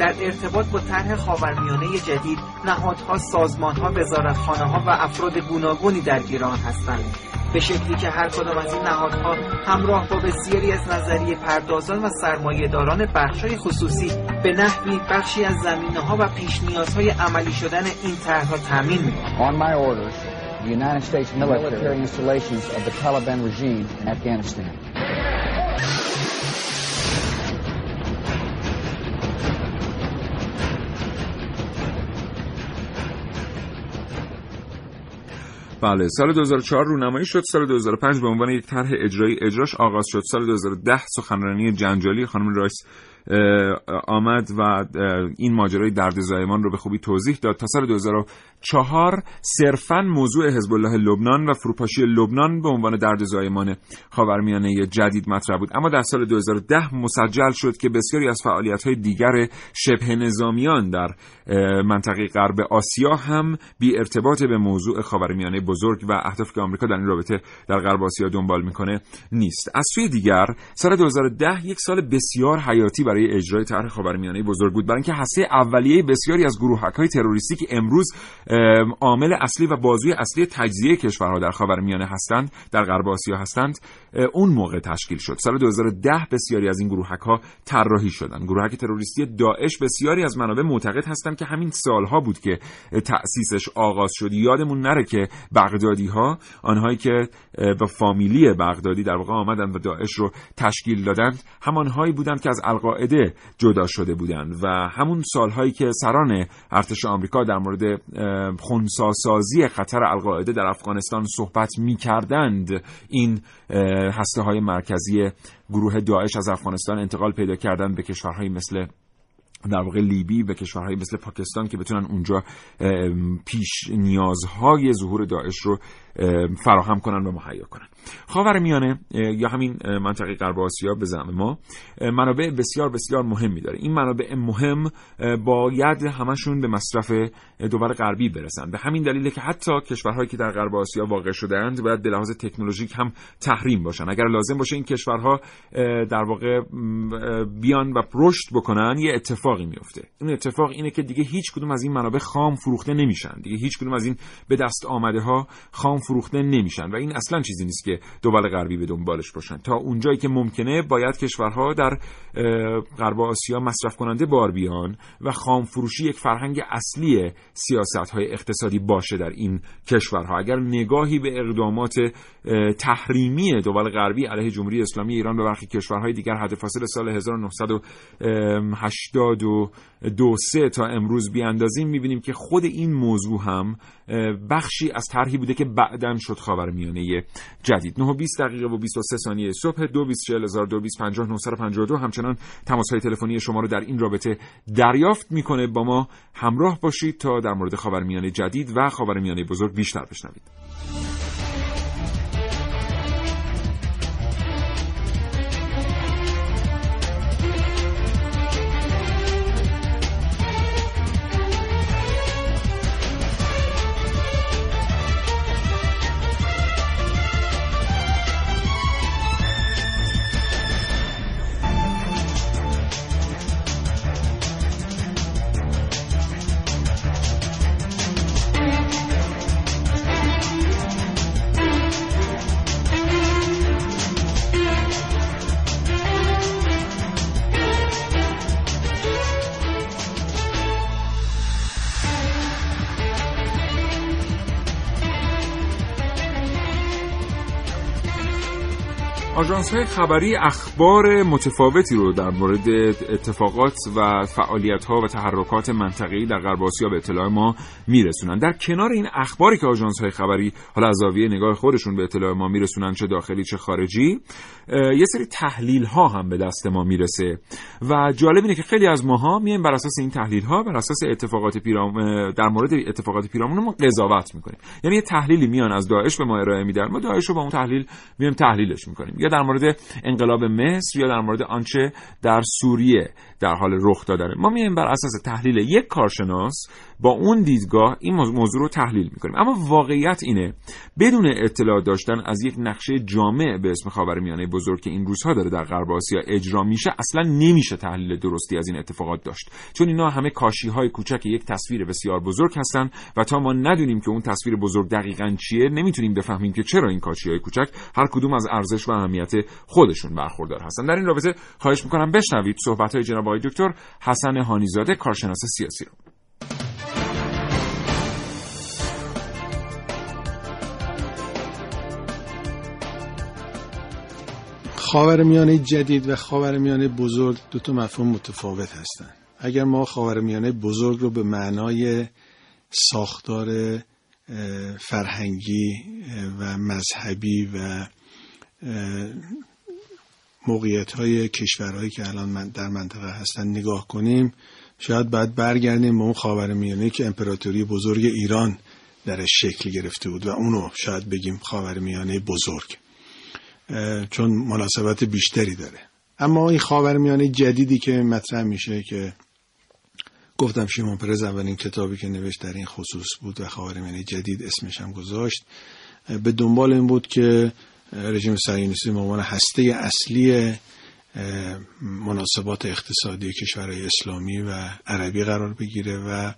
در 0.00 0.14
ارتباط 0.20 0.66
با 0.66 0.80
طرح 0.80 1.16
خاورمیانه 1.16 1.98
جدید 1.98 2.38
نهادها 2.64 3.18
سازمانها 3.18 3.92
وزارتخانه 3.94 4.70
ها 4.70 4.82
و 4.86 4.90
افراد 4.90 5.38
گوناگونی 5.38 6.00
در 6.00 6.44
آن 6.44 6.58
هستند 6.58 7.04
به 7.52 7.60
شکلی 7.60 7.94
که 7.96 8.10
هر 8.10 8.28
کدام 8.28 8.58
از 8.58 8.74
این 8.74 8.82
نهادها 8.82 9.36
همراه 9.66 10.08
با 10.08 10.16
بسیاری 10.16 10.72
از 10.72 10.88
نظریه 10.88 11.34
پردازان 11.34 12.02
و 12.02 12.08
سرمایهداران 12.20 13.06
بخشای 13.14 13.56
خصوصی 13.56 14.10
به 14.42 14.52
نحوی 14.52 15.00
بخشی 15.10 15.44
از 15.44 15.54
زمینه 15.62 16.00
ها 16.00 16.16
و 16.20 16.28
پیش 16.28 16.62
نیازهای 16.62 17.10
عملی 17.10 17.52
شدن 17.52 17.84
این 18.02 18.16
طرحها 18.16 18.56
تامین 18.58 19.12
orders, 19.38 20.14
the 20.64 20.70
United 20.70 21.02
States 21.02 21.32
military 21.34 21.98
installations 21.98 22.64
of 22.76 22.84
the 22.84 22.90
Taliban 23.02 23.44
regime 23.44 23.86
in 24.00 24.08
Afghanistan. 24.08 24.89
بله 35.82 36.08
سال 36.08 36.32
2004 36.32 36.84
رونمایی 36.84 37.26
شد. 37.26 37.42
سال 37.52 37.66
2005 37.66 38.20
به 38.20 38.28
عنوان 38.28 38.50
یک 38.50 38.66
طرح 38.66 38.90
اجرایی 39.04 39.38
اجراش 39.42 39.74
آغاز 39.74 40.04
شد. 40.08 40.20
سال 40.24 40.46
2010 40.46 40.96
سخنرانی 41.16 41.72
جنجالی 41.72 42.26
خانم 42.26 42.54
رایس 42.54 42.84
آمد 44.08 44.48
و 44.58 44.84
این 45.38 45.54
ماجرای 45.54 45.90
درد 45.90 46.20
زایمان 46.20 46.62
رو 46.62 46.70
به 46.70 46.76
خوبی 46.76 46.98
توضیح 46.98 47.38
داد. 47.42 47.56
تا 47.56 47.66
سال 47.66 47.86
2004 47.86 49.22
صرفا 49.40 50.02
موضوع 50.02 50.46
حزب 50.46 50.72
الله 50.72 50.96
لبنان 50.96 51.50
و 51.50 51.52
فروپاشی 51.52 52.02
لبنان 52.02 52.60
به 52.60 52.68
عنوان 52.68 52.96
درد 52.96 53.24
زایمان 53.24 53.76
خاورمیانه 54.10 54.86
جدید 54.86 55.28
مطرح 55.28 55.58
بود. 55.58 55.70
اما 55.74 55.88
در 55.88 56.02
سال 56.02 56.24
2010 56.24 56.94
مسجل 56.94 57.50
شد 57.50 57.76
که 57.76 57.88
بسیاری 57.88 58.28
از 58.28 58.40
فعالیت 58.44 58.86
های 58.86 58.94
دیگر 58.96 59.48
شبه 59.74 60.16
نظامیان 60.16 60.90
در 60.90 61.08
منطقه 61.82 62.26
غرب 62.26 62.60
آسیا 62.70 63.14
هم 63.14 63.56
بی 63.78 63.98
ارتباط 63.98 64.42
به 64.42 64.56
موضوع 64.58 65.00
خاورمیانه 65.00 65.60
بزرگ 65.60 66.04
و 66.08 66.12
اهدافی 66.24 66.54
که 66.54 66.60
آمریکا 66.60 66.86
در 66.86 66.94
این 66.94 67.06
رابطه 67.06 67.40
در 67.68 67.78
غرب 67.78 68.02
آسیا 68.02 68.28
دنبال 68.28 68.62
می‌کنه 68.62 69.00
نیست. 69.32 69.70
از 69.74 69.84
سوی 69.94 70.08
دیگر 70.08 70.46
سال 70.74 70.96
2010 70.96 71.66
یک 71.66 71.78
سال 71.80 72.00
بسیار 72.00 72.58
حیاتی 72.58 73.04
برای 73.10 73.30
اجرای 73.30 73.64
طرح 73.64 73.88
خاورمیانه 73.88 74.42
بزرگ 74.42 74.72
بود. 74.72 74.86
برای 74.86 74.96
اینکه 74.96 75.12
هسته 75.12 75.48
اولیه 75.50 76.02
بسیاری 76.02 76.44
از 76.44 76.58
گروهک 76.60 76.94
های 76.94 77.08
تروریستی 77.08 77.56
که 77.56 77.66
امروز 77.70 78.06
عامل 79.00 79.32
اصلی 79.32 79.66
و 79.66 79.76
بازوی 79.76 80.12
اصلی 80.12 80.46
تجزیه 80.46 80.96
کشورها 80.96 81.38
در 81.38 81.50
خاورمیانه 81.50 82.06
هستند 82.06 82.52
در 82.72 82.84
غرب 82.84 83.08
آسیا 83.08 83.36
هستند 83.36 83.78
اون 84.32 84.48
موقع 84.48 84.78
تشکیل 84.78 85.18
شد. 85.18 85.36
سال 85.38 85.58
2010 85.58 86.10
بسیاری 86.32 86.68
از 86.68 86.80
این 86.80 86.88
گروهک 86.88 87.20
ها 87.20 87.40
طراحی 87.64 88.10
شدند. 88.10 88.42
گروهک 88.42 88.76
تروریستی 88.76 89.26
داعش 89.26 89.78
بسیاری 89.78 90.24
از 90.24 90.38
منابع 90.38 90.62
معتقد 90.62 91.06
هستند 91.06 91.36
که 91.36 91.44
همین 91.44 91.70
سالها 91.70 92.20
بود 92.20 92.38
که 92.38 92.58
تأسیسش 93.04 93.68
آغاز 93.74 94.10
شد. 94.14 94.32
یادمون 94.32 94.80
نره 94.80 95.04
که 95.04 95.28
بغدادی 95.54 96.06
ها 96.06 96.38
آنهایی 96.62 96.96
که 96.96 97.28
با 97.80 97.86
فامیلی 97.86 98.52
بغدادی 98.52 99.02
در 99.02 99.16
واقع 99.16 99.32
آمدند 99.32 99.76
و 99.76 99.78
داعش 99.78 100.12
رو 100.12 100.30
تشکیل 100.56 101.04
دادند 101.04 101.42
همانهایی 101.62 102.12
بودند 102.12 102.40
که 102.40 102.48
از 102.48 102.60
القاعده 102.64 103.34
جدا 103.58 103.86
شده 103.86 104.14
بودند 104.14 104.64
و 104.64 104.68
همون 104.68 105.22
سالهایی 105.32 105.72
که 105.72 105.90
سران 105.92 106.46
ارتش 106.70 107.04
آمریکا 107.04 107.44
در 107.44 107.58
مورد 107.58 108.00
خونساسازی 108.60 109.68
خطر 109.68 110.04
القاعده 110.04 110.52
در 110.52 110.66
افغانستان 110.66 111.24
صحبت 111.36 111.78
می 111.78 111.96
کردند 111.96 112.82
این 113.08 113.40
هسته 114.00 114.42
های 114.42 114.60
مرکزی 114.60 115.30
گروه 115.70 116.00
داعش 116.00 116.36
از 116.36 116.48
افغانستان 116.48 116.98
انتقال 116.98 117.32
پیدا 117.32 117.56
کردن 117.56 117.94
به 117.94 118.02
کشورهایی 118.02 118.48
مثل 118.48 118.86
در 119.70 119.80
واقع 119.80 120.00
لیبی 120.00 120.42
و 120.42 120.54
کشورهایی 120.54 120.96
مثل 120.96 121.16
پاکستان 121.16 121.68
که 121.68 121.76
بتونن 121.76 122.04
اونجا 122.04 122.44
پیش 123.46 123.90
نیازهای 123.90 124.92
ظهور 124.92 125.24
داعش 125.24 125.58
رو 125.58 125.78
فراهم 126.64 127.00
کنن 127.00 127.26
و 127.26 127.32
مهیا 127.32 127.64
کنن. 127.70 127.86
خاورمیانه 128.26 129.00
یا 129.10 129.48
همین 129.48 129.78
منطقه 130.02 130.34
غرب 130.34 130.58
آسیا 130.58 130.94
به 130.94 131.04
زعم 131.04 131.30
ما 131.34 131.58
منابع 132.00 132.50
بسیار 132.50 132.90
بسیار 132.90 133.22
مهمی 133.22 133.60
داره. 133.60 133.78
این 133.78 133.92
منابع 133.92 134.34
مهم 134.34 134.90
باید 135.44 136.02
همشون 136.02 136.60
به 136.60 136.68
مصرف 136.68 137.10
دول 137.70 137.92
غربی 137.92 138.28
برسن. 138.28 138.70
به 138.70 138.78
همین 138.78 139.02
دلیله 139.02 139.30
که 139.30 139.40
حتی 139.40 139.72
کشورهایی 139.90 140.28
که 140.28 140.36
در 140.36 140.50
غرب 140.50 140.74
آسیا 140.74 141.06
واقع 141.06 141.32
شدهاند 141.32 141.82
باید 141.82 142.02
به 142.02 142.10
لحاظ 142.10 142.36
تکنولوژیک 142.36 142.92
هم 142.96 143.12
تحریم 143.40 143.82
باشن. 143.82 144.08
اگر 144.08 144.24
لازم 144.24 144.58
باشه 144.58 144.76
این 144.76 144.84
کشورها 144.84 145.40
در 146.10 146.24
واقع 146.28 146.60
بیان 147.60 147.92
و 147.92 148.02
رشد 148.14 148.54
بکنن 148.54 148.98
یه 148.98 149.14
اتفاقی 149.14 149.66
میفته. 149.66 150.02
این 150.20 150.30
اتفاق 150.30 150.70
اینه 150.70 150.90
که 150.90 151.02
دیگه 151.02 151.24
هیچ 151.24 151.52
کدوم 151.52 151.70
از 151.70 151.82
این 151.82 151.92
منابع 151.92 152.18
خام 152.18 152.54
فروخته 152.54 152.94
نمیشن. 152.94 153.40
دیگه 153.42 153.56
هیچ 153.56 153.78
کدوم 153.78 153.92
از 153.92 154.04
این 154.04 154.16
به 154.48 154.56
دست 154.56 154.86
آمده 154.86 155.20
ها 155.20 155.46
خام 155.72 155.99
فروخته 156.00 156.42
نمیشن 156.42 156.90
و 156.90 156.96
این 156.96 157.16
اصلا 157.16 157.42
چیزی 157.42 157.64
نیست 157.64 157.84
که 157.84 158.00
دول 158.22 158.48
غربی 158.48 158.76
به 158.76 158.86
دنبالش 158.86 159.32
باشن. 159.32 159.56
تا 159.56 159.74
اونجایی 159.74 160.16
که 160.16 160.28
ممکنه 160.28 160.82
باید 160.82 161.18
کشورها 161.18 161.74
در 161.74 161.98
غرب 162.98 163.20
آسیا 163.20 163.60
مصرف 163.60 163.96
کننده 163.96 164.26
بار 164.26 164.50
بیان 164.50 164.96
و 165.20 165.30
خام 165.30 165.64
فروشی 165.64 166.08
یک 166.08 166.16
فرهنگ 166.16 166.60
اصلی 166.70 167.30
سیاست 167.52 168.10
های 168.10 168.32
اقتصادی 168.32 168.78
باشه 168.78 169.16
در 169.16 169.30
این 169.30 169.60
کشورها. 169.88 170.38
اگر 170.38 170.56
نگاهی 170.56 171.18
به 171.18 171.40
اقدامات 171.40 171.94
تحریمی 172.78 173.60
دول 173.60 173.90
غربی 173.90 174.26
علیه 174.26 174.50
جمهوری 174.50 174.82
اسلامی 174.82 175.14
ایران 175.14 175.40
و 175.40 175.44
برخی 175.44 175.66
کشورهای 175.66 176.12
دیگر 176.12 176.34
حد 176.34 176.54
فاصل 176.54 176.86
سال 176.86 177.08
1982 177.08 179.70
تا 180.72 180.86
امروز 180.86 181.32
بیاندازیم 181.32 181.88
می‌بینیم 181.88 182.20
که 182.20 182.32
خود 182.32 182.64
این 182.64 182.92
موضوع 182.92 183.40
هم 183.40 183.76
بخشی 184.50 184.90
از 184.94 185.04
طرحی 185.10 185.38
بوده 185.38 185.54
که 185.54 185.64
بعدا 185.64 186.16
شد 186.18 186.38
خاورمیانه 186.38 187.24
جدید. 187.62 188.00
9 188.00 188.14
20 188.14 188.40
دقیقه 188.40 188.66
و 188.66 188.78
23 188.78 189.16
ثانیه 189.16 189.52
صبح. 189.52 189.86
2 189.86 190.04
همچنان 191.96 192.36
تماس 192.66 192.90
های 192.90 193.00
تلفنی 193.00 193.40
شما 193.40 193.60
رو 193.60 193.68
در 193.68 193.80
این 193.80 193.98
رابطه 193.98 194.38
دریافت 194.76 195.32
می‌کنه. 195.32 195.66
با 195.66 195.84
ما 195.84 196.08
همراه 196.34 196.80
باشید 196.80 197.18
تا 197.18 197.40
در 197.40 197.52
مورد 197.52 197.74
خاورمیانه 197.74 198.30
جدید 198.30 198.72
و 198.76 198.88
خاورمیانه 198.88 199.44
بزرگ 199.44 199.74
بیشتر 199.74 200.04
بشنوید. 200.10 200.42
آژانس 249.60 249.74
های 249.74 249.84
خبری 249.84 250.36
اخبار 250.36 251.22
متفاوتی 251.22 251.96
رو 251.96 252.12
در 252.12 252.30
مورد 252.30 252.68
اتفاقات 253.08 253.76
و 253.96 254.26
فعالیت 254.26 254.84
ها 254.84 255.00
و 255.00 255.06
تحرکات 255.06 255.70
منطقه‌ای 255.70 256.26
در 256.26 256.38
غرب 256.38 256.62
آسیا 256.62 256.88
به 256.88 256.96
اطلاع 256.96 257.28
ما 257.28 257.54
میرسونن. 257.88 258.38
در 258.38 258.52
کنار 258.52 258.92
این 258.92 259.06
اخباری 259.14 259.58
که 259.58 259.66
آژانس 259.66 260.00
های 260.00 260.10
خبری 260.10 260.52
حالا 260.74 260.88
از 260.88 260.96
زاویه 260.96 261.28
نگاه 261.28 261.54
خودشون 261.54 261.96
به 261.96 262.02
اطلاع 262.02 262.32
ما 262.32 262.48
میرسونن 262.48 262.92
چه 262.92 263.06
داخلی 263.06 263.44
چه 263.44 263.56
خارجی 263.56 264.20
یه 264.72 265.04
سری 265.12 265.26
تحلیل 265.26 265.84
ها 265.84 266.08
هم 266.08 266.28
به 266.28 266.36
دست 266.36 266.66
ما 266.66 266.84
می‌رسه. 266.84 267.38
و 267.90 268.12
جالب 268.16 268.42
اینه 268.42 268.54
که 268.54 268.62
خیلی 268.62 268.86
از 268.86 269.06
ماها 269.06 269.38
میایم 269.38 269.62
بر 269.62 269.72
اساس 269.72 269.92
این 270.00 270.10
تحلیل 270.10 270.42
ها 270.42 270.62
بر 270.62 270.76
اساس 270.76 270.98
اتفاقات 271.10 271.58
پیرام 271.58 271.92
در 272.30 272.48
مورد 272.48 272.74
اتفاقات 272.88 273.26
پیرامون 273.26 273.64
ما 273.64 273.70
قضاوت 273.70 274.34
می‌کنیم. 274.34 274.58
یعنی 274.84 274.96
یه 274.96 275.02
تحلیلی 275.02 275.46
میان 275.46 275.72
از 275.72 275.88
داعش 275.88 276.18
به 276.18 276.24
ما 276.24 276.40
ارائه 276.40 276.64
میدن 276.64 276.88
ما 276.90 277.00
داعش 277.00 277.26
رو 277.26 277.34
با 277.34 277.40
اون 277.40 277.50
تحلیل 277.50 277.86
میایم 278.18 278.34
تحلیلش 278.34 278.88
می‌کنیم. 278.88 279.14
یا 279.18 279.28
در 279.28 279.49
مورد 279.50 279.76
انقلاب 280.04 280.44
مصر 280.44 281.00
یا 281.00 281.08
در 281.08 281.20
مورد 281.20 281.42
آنچه 281.42 281.92
در 282.22 282.42
سوریه 282.60 283.10
در 283.40 283.54
حال 283.54 283.78
رخ 283.82 284.06
دادن 284.06 284.34
ما 284.36 284.50
میایم 284.50 284.74
بر 284.74 284.86
اساس 284.86 285.12
تحلیل 285.24 285.56
یک 285.56 285.86
کارشناس 285.86 286.66
با 287.00 287.10
اون 287.10 287.42
دیدگاه 287.42 287.96
این 288.00 288.14
موضوع 288.14 288.60
رو 288.60 288.68
تحلیل 288.68 289.10
می‌کنیم. 289.12 289.34
اما 289.36 289.54
واقعیت 289.68 290.20
اینه 290.22 290.54
بدون 290.98 291.26
اطلاع 291.26 291.80
داشتن 291.80 292.20
از 292.26 292.44
یک 292.44 292.54
نقشه 292.58 292.98
جامع 292.98 293.58
به 293.58 293.70
اسم 293.70 293.90
خاورمیانه 293.90 294.46
بزرگ 294.46 294.80
که 294.80 294.90
این 294.90 295.06
روزها 295.06 295.34
داره 295.34 295.50
در 295.50 295.64
غرب 295.64 295.90
آسیا 295.90 296.20
اجرا 296.26 296.62
میشه 296.62 296.90
اصلا 296.98 297.22
نمیشه 297.22 297.76
تحلیل 297.76 298.18
درستی 298.18 298.56
از 298.56 298.68
این 298.68 298.76
اتفاقات 298.76 299.24
داشت. 299.24 299.50
چون 299.74 299.88
اینا 299.88 300.08
همه 300.08 300.30
کاشی 300.30 300.68
های 300.68 300.88
کوچک 300.88 301.26
یک 301.26 301.44
تصویر 301.44 301.84
بسیار 301.84 302.20
بزرگ 302.20 302.50
هستن 302.56 302.90
و 303.16 303.24
تا 303.24 303.38
ما 303.38 303.52
ندونیم 303.52 304.00
که 304.00 304.10
اون 304.10 304.20
تصویر 304.20 304.56
بزرگ 304.56 304.88
دقیقا 304.88 305.36
چیه 305.40 305.68
نمی‌تونیم 305.68 306.14
بفهمیم 306.14 306.52
که 306.52 306.62
چرا 306.62 306.88
این 306.88 307.00
کاشی 307.00 307.30
های 307.30 307.38
کوچک 307.38 307.68
هر 307.96 308.06
کدوم 308.12 308.34
از 308.34 308.46
ارزش 308.50 308.88
و 308.88 308.92
اهمیت 308.92 309.32
خودشون 309.66 310.14
برخوردار 310.14 310.62
هستن. 310.62 310.86
در 310.86 310.94
این 310.94 311.06
رابطه 311.06 311.34
خواهش 311.58 311.84
می‌کنم 311.84 312.10
بشنوید 312.10 312.56
صحبت 312.64 312.94
های 312.94 313.04
جناب 313.04 313.29
آقای 313.30 313.40
دکتر 313.44 313.74
حسن 314.00 314.36
هانیزاده 314.36 314.94
کارشناس 314.94 315.38
سیاسی 315.56 315.84
رو 315.84 315.92
خاورمیانه 324.76 325.58
جدید 325.58 326.08
و 326.08 326.16
خاورمیانه 326.16 326.88
بزرگ 326.88 327.36
دو 327.50 327.58
تا 327.58 327.72
مفهوم 327.72 328.08
متفاوت 328.08 328.72
هستند. 328.72 329.14
اگر 329.38 329.64
ما 329.64 329.84
خاورمیانه 329.84 330.52
بزرگ 330.52 331.00
رو 331.00 331.10
به 331.10 331.22
معنای 331.22 332.06
ساختار 332.70 333.78
فرهنگی 334.80 335.74
و 336.38 336.58
مذهبی 336.58 337.50
و 337.54 337.86
موقعیت 340.46 340.92
های 340.92 341.28
کشورهایی 341.28 341.90
که 341.90 342.08
الان 342.08 342.48
در 342.48 342.68
منطقه 342.68 343.10
هستن 343.10 343.48
نگاه 343.48 343.88
کنیم 343.88 344.32
شاید 344.78 345.10
بعد 345.10 345.34
برگردیم 345.34 345.98
به 345.98 346.04
اون 346.04 346.12
خاورمیانه 346.12 346.90
که 346.90 347.06
امپراتوری 347.06 347.64
بزرگ 347.64 348.04
ایران 348.04 348.58
درش 349.06 349.28
شکل 349.30 349.70
گرفته 349.70 350.10
بود 350.10 350.26
و 350.26 350.30
اونو 350.30 350.68
شاید 350.74 351.08
بگیم 351.08 351.36
خاورمیانه 351.42 352.18
بزرگ. 352.18 352.76
چون 354.10 354.30
مناسبت 354.30 355.04
بیشتری 355.04 355.54
داره. 355.54 355.78
اما 356.18 356.50
این 356.50 356.58
خاورمیانه 356.58 357.28
جدیدی 357.28 357.78
که 357.78 357.92
مطرح 357.92 358.42
میشه 358.42 358.82
که 358.82 359.12
گفتم 360.38 360.66
شیمون 360.66 360.96
پرز 360.96 361.22
اولین 361.22 361.56
کتابی 361.56 361.96
که 361.96 362.08
نوشت 362.08 362.42
در 362.42 362.52
این 362.52 362.66
خصوص 362.66 363.06
بود 363.20 363.40
و 363.40 363.48
خاورمیانه 363.48 364.02
جدید 364.02 364.42
اسمش 364.42 364.80
هم 364.80 364.92
گذاشت 364.92 365.44
به 366.24 366.32
دنبال 366.32 366.72
این 366.72 366.86
بود 366.86 367.06
که 367.06 367.52
رژیم 367.92 368.36
صهیونیستی 368.36 368.90
به 368.90 368.98
عنوان 368.98 369.20
هسته 369.20 369.62
اصلی 369.62 370.54
مناسبات 371.82 372.66
اقتصادی 372.66 373.32
کشورهای 373.32 373.86
اسلامی 373.86 374.38
و 374.38 374.68
عربی 374.86 375.24
قرار 375.24 375.54
بگیره 375.54 375.98
و 375.98 376.32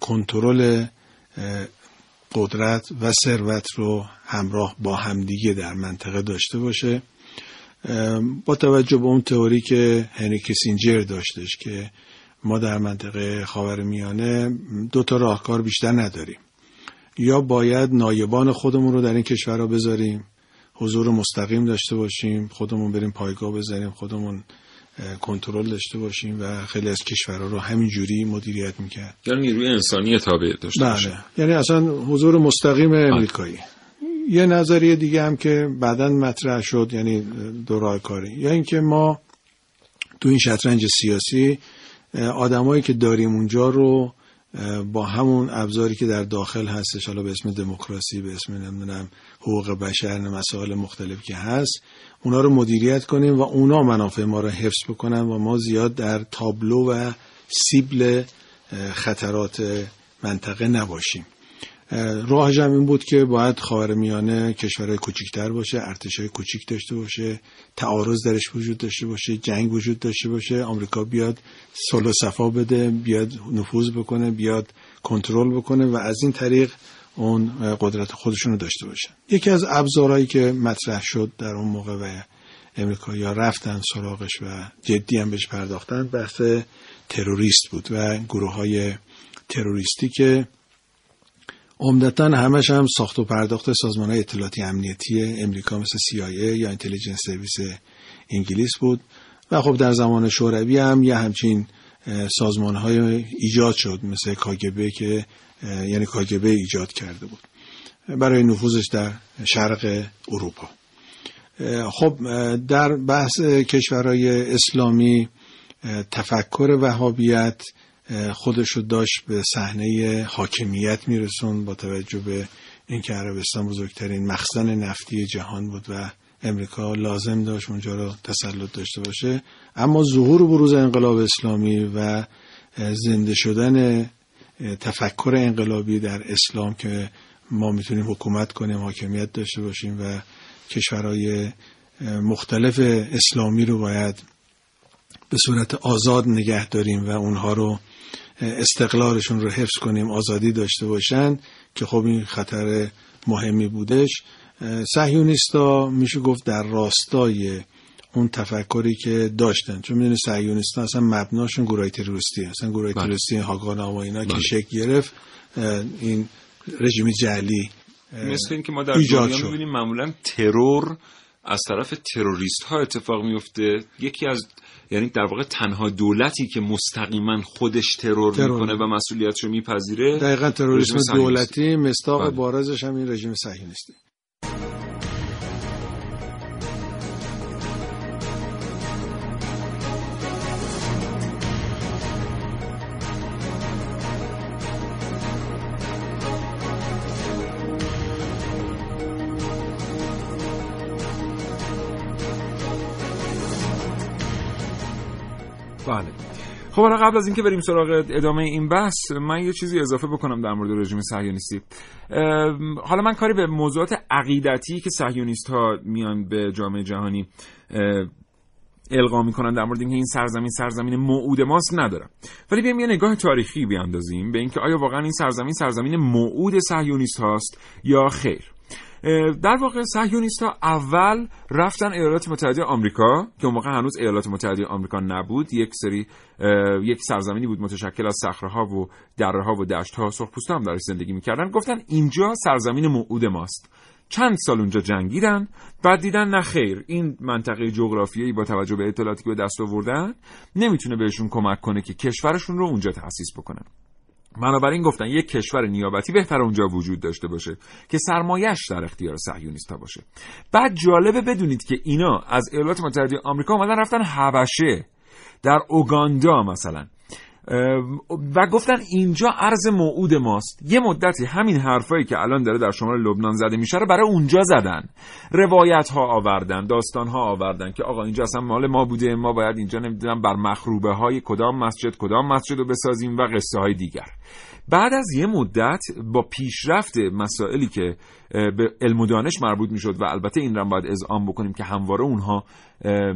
کنترل 0.00 0.86
قدرت 2.34 2.88
و 3.00 3.12
ثروت 3.24 3.66
رو 3.76 4.06
همراه 4.24 4.76
با 4.78 4.96
همدیگه 4.96 5.52
در 5.52 5.72
منطقه 5.72 6.22
داشته 6.22 6.58
باشه. 6.58 7.02
با 8.44 8.54
توجه 8.54 8.96
به 8.96 9.04
اون 9.04 9.20
تئوری 9.20 9.60
که 9.60 10.08
هنری 10.12 10.38
کسینجر 10.38 11.00
داشتش 11.00 11.56
که 11.60 11.90
ما 12.44 12.58
در 12.58 12.78
منطقه 12.78 13.44
خاورمیانه 13.44 14.58
دو 14.92 15.02
تا 15.02 15.16
راهکار 15.16 15.62
بیشتر 15.62 15.92
نداریم. 15.92 16.38
یا 17.18 17.40
باید 17.40 17.92
نایبان 17.92 18.52
خودمون 18.52 18.92
رو 18.92 19.00
در 19.00 19.14
این 19.14 19.22
کشورها 19.22 19.66
بذاریم 19.66 20.24
حضور 20.80 21.08
مستقیم 21.08 21.64
داشته 21.64 21.96
باشیم 21.96 22.48
خودمون 22.48 22.92
بریم 22.92 23.10
پایگاه 23.10 23.52
بزنیم 23.52 23.90
خودمون 23.90 24.44
کنترل 25.20 25.70
داشته 25.70 25.98
باشیم 25.98 26.42
و 26.42 26.66
خیلی 26.66 26.88
از 26.88 26.98
کشورها 27.04 27.46
رو 27.46 27.58
همین 27.58 27.88
جوری 27.88 28.24
مدیریت 28.24 28.80
می‌کرد. 28.80 29.16
یعنی 29.26 29.40
نیروی 29.40 29.66
انسانی 29.66 30.18
تابع 30.18 30.52
داشته 30.60 30.84
بله. 30.84 30.92
باشه 30.92 31.18
یعنی 31.38 31.52
اصلا 31.52 31.80
حضور 31.80 32.38
مستقیم 32.38 32.92
امریکایی 32.92 33.58
یه 34.28 34.46
نظریه 34.46 34.96
دیگه 34.96 35.22
هم 35.22 35.36
که 35.36 35.68
بعدا 35.80 36.08
مطرح 36.08 36.60
شد 36.60 36.90
یعنی 36.92 37.20
دو 37.66 37.80
راه 37.80 37.98
کاری. 37.98 38.32
یا 38.32 38.50
اینکه 38.50 38.80
ما 38.80 39.20
تو 40.20 40.28
این 40.28 40.38
شطرنج 40.38 40.86
سیاسی 40.86 41.58
آدمایی 42.34 42.82
که 42.82 42.92
داریم 42.92 43.34
اونجا 43.34 43.68
رو 43.68 44.12
با 44.92 45.06
همون 45.06 45.50
ابزاری 45.50 45.94
که 45.94 46.06
در 46.06 46.22
داخل 46.22 46.66
هستش 46.66 47.06
حالا 47.06 47.22
به 47.22 47.30
اسم 47.30 47.50
دموکراسی 47.50 48.22
به 48.22 48.34
اسم 48.34 48.52
نمی‌دونم 48.52 49.10
حقوق 49.40 49.78
بشر 49.78 50.18
مسائل 50.18 50.74
مختلف 50.74 51.22
که 51.22 51.36
هست 51.36 51.82
اونا 52.22 52.40
رو 52.40 52.50
مدیریت 52.50 53.04
کنیم 53.04 53.38
و 53.38 53.42
اونا 53.42 53.82
منافع 53.82 54.24
ما 54.24 54.40
رو 54.40 54.48
حفظ 54.48 54.84
بکنن 54.88 55.20
و 55.20 55.38
ما 55.38 55.58
زیاد 55.58 55.94
در 55.94 56.18
تابلو 56.30 56.92
و 56.92 57.12
سیبل 57.48 58.22
خطرات 58.92 59.86
منطقه 60.22 60.68
نباشیم. 60.68 61.26
راهش 62.28 62.58
هم 62.58 62.86
بود 62.86 63.04
که 63.04 63.24
باید 63.24 63.58
خاورمیانه 63.58 64.52
کشورهای 64.52 64.98
کوچیکتر 64.98 65.52
باشه 65.52 65.78
ارتشای 65.82 66.28
کوچیک 66.28 66.68
داشته 66.68 66.94
باشه 66.94 67.40
تعارض 67.76 68.26
درش 68.26 68.54
وجود 68.54 68.78
داشته 68.78 69.06
باشه 69.06 69.36
جنگ 69.36 69.72
وجود 69.72 69.98
داشته 69.98 70.28
باشه 70.28 70.64
آمریکا 70.64 71.04
بیاد 71.04 71.38
صلح 71.90 72.12
صفا 72.12 72.50
بده 72.50 72.90
بیاد 72.90 73.32
نفوذ 73.52 73.90
بکنه 73.90 74.30
بیاد 74.30 74.68
کنترل 75.02 75.56
بکنه 75.56 75.86
و 75.86 75.96
از 75.96 76.16
این 76.22 76.32
طریق 76.32 76.72
اون 77.16 77.52
قدرت 77.80 78.12
خودشون 78.12 78.52
رو 78.52 78.58
داشته 78.58 78.86
باشن. 78.86 79.14
یکی 79.30 79.50
از 79.50 79.64
ابزارهایی 79.68 80.26
که 80.26 80.52
مطرح 80.52 81.02
شد 81.02 81.32
در 81.38 81.54
اون 81.54 81.68
موقع 81.68 81.94
و 81.94 82.22
امریکا 82.76 83.12
رفتن 83.12 83.80
سراغش 83.94 84.42
و 84.42 84.70
جدی 84.82 85.16
هم 85.16 85.30
بهش 85.30 85.46
پرداختن 85.46 86.06
بحث 86.06 86.42
تروریست 87.08 87.68
بود 87.70 87.88
و 87.90 88.18
گروه 88.18 88.54
های 88.54 88.94
تروریستی 89.48 90.08
که 90.08 90.48
عمدتا 91.80 92.24
همش 92.24 92.70
هم 92.70 92.86
ساخت 92.96 93.18
و 93.18 93.24
پرداخت 93.24 93.72
سازمان 93.72 94.10
های 94.10 94.18
اطلاعاتی 94.18 94.62
امنیتی 94.62 95.42
امریکا 95.42 95.78
مثل 95.78 95.98
CIA 95.98 96.58
یا 96.58 96.68
اینتلیجنس 96.68 97.18
سرویس 97.26 97.56
انگلیس 98.30 98.78
بود 98.80 99.00
و 99.50 99.62
خب 99.62 99.76
در 99.76 99.92
زمان 99.92 100.28
شوروی 100.28 100.78
هم 100.78 101.02
یه 101.02 101.16
همچین 101.16 101.66
سازمان 102.38 102.76
های 102.76 103.24
ایجاد 103.38 103.74
شد 103.76 104.00
مثل 104.02 104.34
کاگبه 104.34 104.90
که 104.90 105.26
یعنی 105.62 106.06
کاگبه 106.06 106.48
ایجاد 106.48 106.92
کرده 106.92 107.26
بود 107.26 107.38
برای 108.08 108.42
نفوذش 108.42 108.86
در 108.86 109.12
شرق 109.44 110.04
اروپا. 110.28 110.68
خب 111.90 112.16
در 112.68 112.96
بحث 112.96 113.40
کشورهای 113.40 114.54
اسلامی 114.54 115.28
تفکر 116.10 116.78
وهابیت 116.80 117.62
خودش 118.32 118.68
رو 118.68 118.82
داشت 118.82 119.22
به 119.28 119.42
صحنه 119.54 120.26
حاکمیت 120.30 121.08
میرسون 121.08 121.64
با 121.64 121.74
توجه 121.74 122.18
به 122.18 122.48
اینکه 122.86 123.12
عربستان 123.12 123.66
بزرگترین 123.66 124.26
مخزن 124.26 124.74
نفتی 124.74 125.26
جهان 125.26 125.68
بود 125.70 125.86
و 125.88 126.10
امریکا 126.42 126.94
لازم 126.94 127.44
داشت 127.44 127.70
اونجا 127.70 127.94
رو 127.94 128.14
تسلط 128.24 128.72
داشته 128.72 129.00
باشه. 129.00 129.42
اما 129.76 130.04
ظهور 130.04 130.46
بروز 130.46 130.74
انقلاب 130.74 131.16
اسلامی 131.16 131.84
و 131.94 132.24
زنده 132.76 133.34
شدن 133.34 134.10
تفکر 134.80 135.32
انقلابی 135.36 136.00
در 136.00 136.22
اسلام 136.32 136.74
که 136.74 137.10
ما 137.50 137.70
می‌تونیم 137.72 138.10
حکومت 138.10 138.52
کنیم 138.52 138.78
حاکمیت 138.78 139.32
داشته 139.32 139.62
باشیم 139.62 140.00
و 140.00 140.20
کشورهای 140.70 141.52
مختلف 142.00 142.78
اسلامی 143.12 143.64
رو 143.64 143.78
باید 143.78 144.22
به 145.30 145.36
صورت 145.46 145.74
آزاد 145.74 146.28
نگه 146.28 146.68
داریم 146.68 147.08
و 147.08 147.10
اونها 147.10 147.52
رو 147.52 147.78
استقلالشون 148.40 149.40
رو 149.40 149.50
حفظ 149.50 149.78
کنیم 149.80 150.10
آزادی 150.10 150.52
داشته 150.52 150.86
باشن 150.86 151.38
که 151.74 151.86
خب 151.86 152.04
این 152.04 152.24
خطر 152.24 152.88
مهمی 153.26 153.68
بودش. 153.68 154.10
صهیونیستا 154.94 155.90
میشه 155.90 156.20
گفت 156.20 156.44
در 156.46 156.62
راستای 156.62 157.60
اون 158.14 158.28
تفکری 158.28 158.94
که 158.94 159.30
داشتن. 159.38 159.80
چون 159.80 159.98
می‌دونی 159.98 160.16
صهیونیستا 160.24 160.82
اصلا 160.82 161.00
مبناشون 161.00 161.64
گروه 161.64 161.88
تروریستی 161.88 162.44
اصلا 162.44 162.70
گروه 162.70 162.92
بله. 162.92 163.02
تروریستی 163.02 163.36
هاگان 163.36 163.80
و 163.80 163.96
اینا 163.96 164.20
بله. 164.20 164.34
که 164.34 164.40
شکل 164.40 164.78
گرفت 164.78 165.12
این 166.00 166.28
رژیم 166.80 167.10
جعلی 167.20 167.70
مثل 168.12 168.54
اینکه 168.54 168.72
ما 168.72 168.82
در 168.82 168.92
دنیا 168.92 169.26
می‌بینیم 169.26 169.68
معمولا 169.68 170.12
ترور 170.24 170.96
از 171.44 171.60
طرف 171.68 171.94
تروریست 172.14 172.62
ها 172.62 172.80
اتفاق 172.80 173.24
میفته 173.24 173.78
یکی 174.00 174.26
از 174.26 174.46
یعنی 174.90 175.08
در 175.08 175.24
واقع 175.24 175.42
تنها 175.42 175.90
دولتی 175.90 176.46
که 176.46 176.60
مستقیما 176.60 177.42
خودش 177.42 177.96
ترور, 177.98 178.34
ترور. 178.34 178.60
می‌کنه 178.60 178.74
و 178.74 178.86
مسئولیتش 178.86 179.44
رو 179.44 179.50
میپذیره 179.50 180.18
دقیقا 180.18 180.50
تروریسم 180.50 181.14
دولتی 181.14 181.76
مستاق 181.76 182.22
بله. 182.22 182.30
بارزش 182.30 182.84
هم 182.84 182.94
این 182.94 183.10
رژیم 183.10 183.34
صهیونیستی 183.34 183.92
خب 206.80 206.86
حالا 206.86 206.96
قبل 206.96 207.16
از 207.16 207.26
اینکه 207.26 207.42
بریم 207.42 207.60
سراغ 207.60 208.04
ادامه 208.08 208.42
این 208.42 208.68
بحث 208.68 209.12
من 209.20 209.42
یه 209.42 209.52
چیزی 209.52 209.80
اضافه 209.80 210.06
بکنم 210.06 210.42
در 210.42 210.52
مورد 210.52 210.80
رژیم 210.80 211.00
صهیونیستی. 211.00 211.60
حالا 212.84 213.02
من 213.02 213.12
کاری 213.12 213.34
به 213.34 213.46
موضوعات 213.46 213.92
عقیدتی 214.10 214.80
که 214.80 214.90
صهیونیست 214.90 215.50
ها 215.50 215.78
میان 215.84 216.28
به 216.28 216.52
جامعه 216.52 216.82
جهانی 216.82 217.28
القا 218.90 219.22
می‌کنن 219.22 219.54
در 219.54 219.64
مورد 219.64 219.80
اینکه 219.80 219.94
این 219.94 220.04
سرزمین 220.04 220.48
سرزمین 220.48 220.96
موعود 220.96 221.40
ماست 221.40 221.78
ندارم. 221.78 222.10
ولی 222.52 222.62
بیایم 222.62 222.80
یه 222.80 222.86
نگاه 222.86 223.16
تاریخی 223.16 223.66
بیاندازیم 223.66 224.32
به 224.32 224.38
اینکه 224.38 224.60
آیا 224.60 224.76
واقعا 224.76 225.00
این 225.00 225.12
سرزمین 225.12 225.52
سرزمین 225.52 225.96
موعود 225.96 226.58
صهیونیست 226.58 227.20
هاست 227.20 227.80
یا 227.84 228.08
خیر. 228.08 228.44
در 229.42 229.56
واقع 229.60 229.82
ها 230.42 230.56
اول 230.62 231.26
رفتن 231.50 231.92
ایالات 231.92 232.28
متحده 232.28 232.64
آمریکا 232.64 233.26
که 233.38 233.46
اون 233.46 233.54
موقع 233.54 233.70
هنوز 233.70 233.96
ایالات 233.96 234.26
متحده 234.26 234.66
آمریکا 234.66 235.00
نبود. 235.00 235.54
یک 235.54 235.70
سری 235.74 236.06
یک 236.82 236.98
سرزمینی 237.02 237.46
بود 237.46 237.60
متشکل 237.60 238.06
از 238.06 238.16
ها 238.42 238.64
و 238.64 238.88
ها 239.20 239.54
و 239.54 239.64
دشت‌ها 239.64 240.10
سرخپوستا 240.10 240.54
هم 240.54 240.62
درش 240.62 240.80
زندگی 240.80 241.12
می‌کردن. 241.12 241.50
گفتن 241.50 241.78
اینجا 241.88 242.34
سرزمین 242.44 242.86
موعود 242.86 243.24
ماست. 243.24 243.70
چند 244.08 244.36
سال 244.46 244.60
اونجا 244.60 244.80
جنگیدن 244.80 245.48
بعد 245.84 246.00
دیدن 246.00 246.28
نه 246.28 246.40
خیر. 246.40 246.84
این 246.86 247.16
منطقه 247.20 247.70
جغرافیایی 247.70 248.32
با 248.32 248.44
توجه 248.44 248.76
به 248.76 248.88
اطلاعاتی 248.88 249.24
که 249.24 249.30
به 249.30 249.42
دست 249.44 249.60
آوردن 249.60 250.14
نمی‌تونه 250.56 250.96
بهشون 250.96 251.28
کمک 251.28 251.60
کنه 251.60 251.82
که 251.82 251.94
کشورشون 251.94 252.58
رو 252.58 252.66
اونجا 252.66 252.90
تأسیس 252.90 253.28
بکنن 253.36 253.64
بنابراین 254.36 254.82
گفتن 254.82 255.06
یک 255.06 255.28
کشور 255.28 255.66
نیابتی 255.66 256.12
بهتر 256.12 256.42
اونجا 256.42 256.64
وجود 256.66 257.00
داشته 257.00 257.28
باشه 257.28 257.56
که 257.88 257.98
سرمایش 257.98 258.58
در 258.70 258.84
اختیار 258.84 259.16
صهیونیست‌ها 259.16 259.78
باشه. 259.78 260.02
بعد 260.52 260.74
جالبه 260.74 261.20
بدونید 261.20 261.64
که 261.64 261.80
اینا 261.84 262.18
از 262.18 262.48
ایالات 262.52 262.80
متحده 262.80 263.20
آمریکا 263.24 263.54
اومدن 263.54 263.80
رفتن 263.80 264.02
حبشه 264.02 264.86
در 265.42 265.58
اوگاندا 265.68 266.42
مثلا. 266.42 266.86
و 268.36 268.46
گفتن 268.52 268.76
اینجا 268.90 269.28
ارز 269.38 269.66
موعود 269.66 270.14
ماست. 270.14 270.62
یه 270.72 270.80
مدتی 270.80 271.24
همین 271.24 271.56
حرفایی 271.56 272.04
که 272.04 272.18
الان 272.18 272.42
داره 272.42 272.58
در 272.58 272.70
شمال 272.70 273.00
لبنان 273.00 273.32
زده 273.32 273.56
میشه 273.56 273.78
رو 273.78 273.86
برای 273.86 274.08
اونجا 274.08 274.42
زدن. 274.42 274.82
روایت 275.32 275.88
ها 275.88 276.06
آوردن 276.16 276.66
داستان 276.66 277.08
ها 277.08 277.20
آوردن 277.20 277.72
که 277.72 277.82
آقا 277.82 278.04
اینجا 278.04 278.22
اصلا 278.22 278.40
مال 278.40 278.66
ما 278.66 278.84
بوده 278.84 279.14
ما 279.14 279.32
باید 279.32 279.58
اینجا 279.58 279.78
نمی‌دونم 279.78 280.20
بر 280.22 280.36
مخروبه 280.36 280.94
های 280.94 281.20
کدام 281.24 281.58
مسجد 281.58 281.96
کدام 281.98 282.28
مسجد 282.28 282.58
رو 282.58 282.64
بسازیم 282.64 283.16
و 283.16 283.22
قصه 283.22 283.60
های 283.60 283.74
دیگر. 283.74 284.06
بعد 284.68 284.92
از 284.94 285.06
یه 285.16 285.26
مدت 285.26 285.80
با 286.12 286.22
پیشرفت 286.22 286.98
مسائلی 286.98 287.66
که 287.66 287.96
به 288.30 288.74
علم 288.80 289.00
و 289.00 289.06
دانش 289.06 289.42
مربوط 289.42 289.70
می‌شد 289.70 290.00
و 290.00 290.04
البته 290.04 290.40
این 290.40 290.54
را 290.54 290.64
باید 290.64 290.86
اذعان 290.86 291.26
بکنیم 291.26 291.52
که 291.52 291.64
همواره 291.64 292.04
اونها 292.04 292.44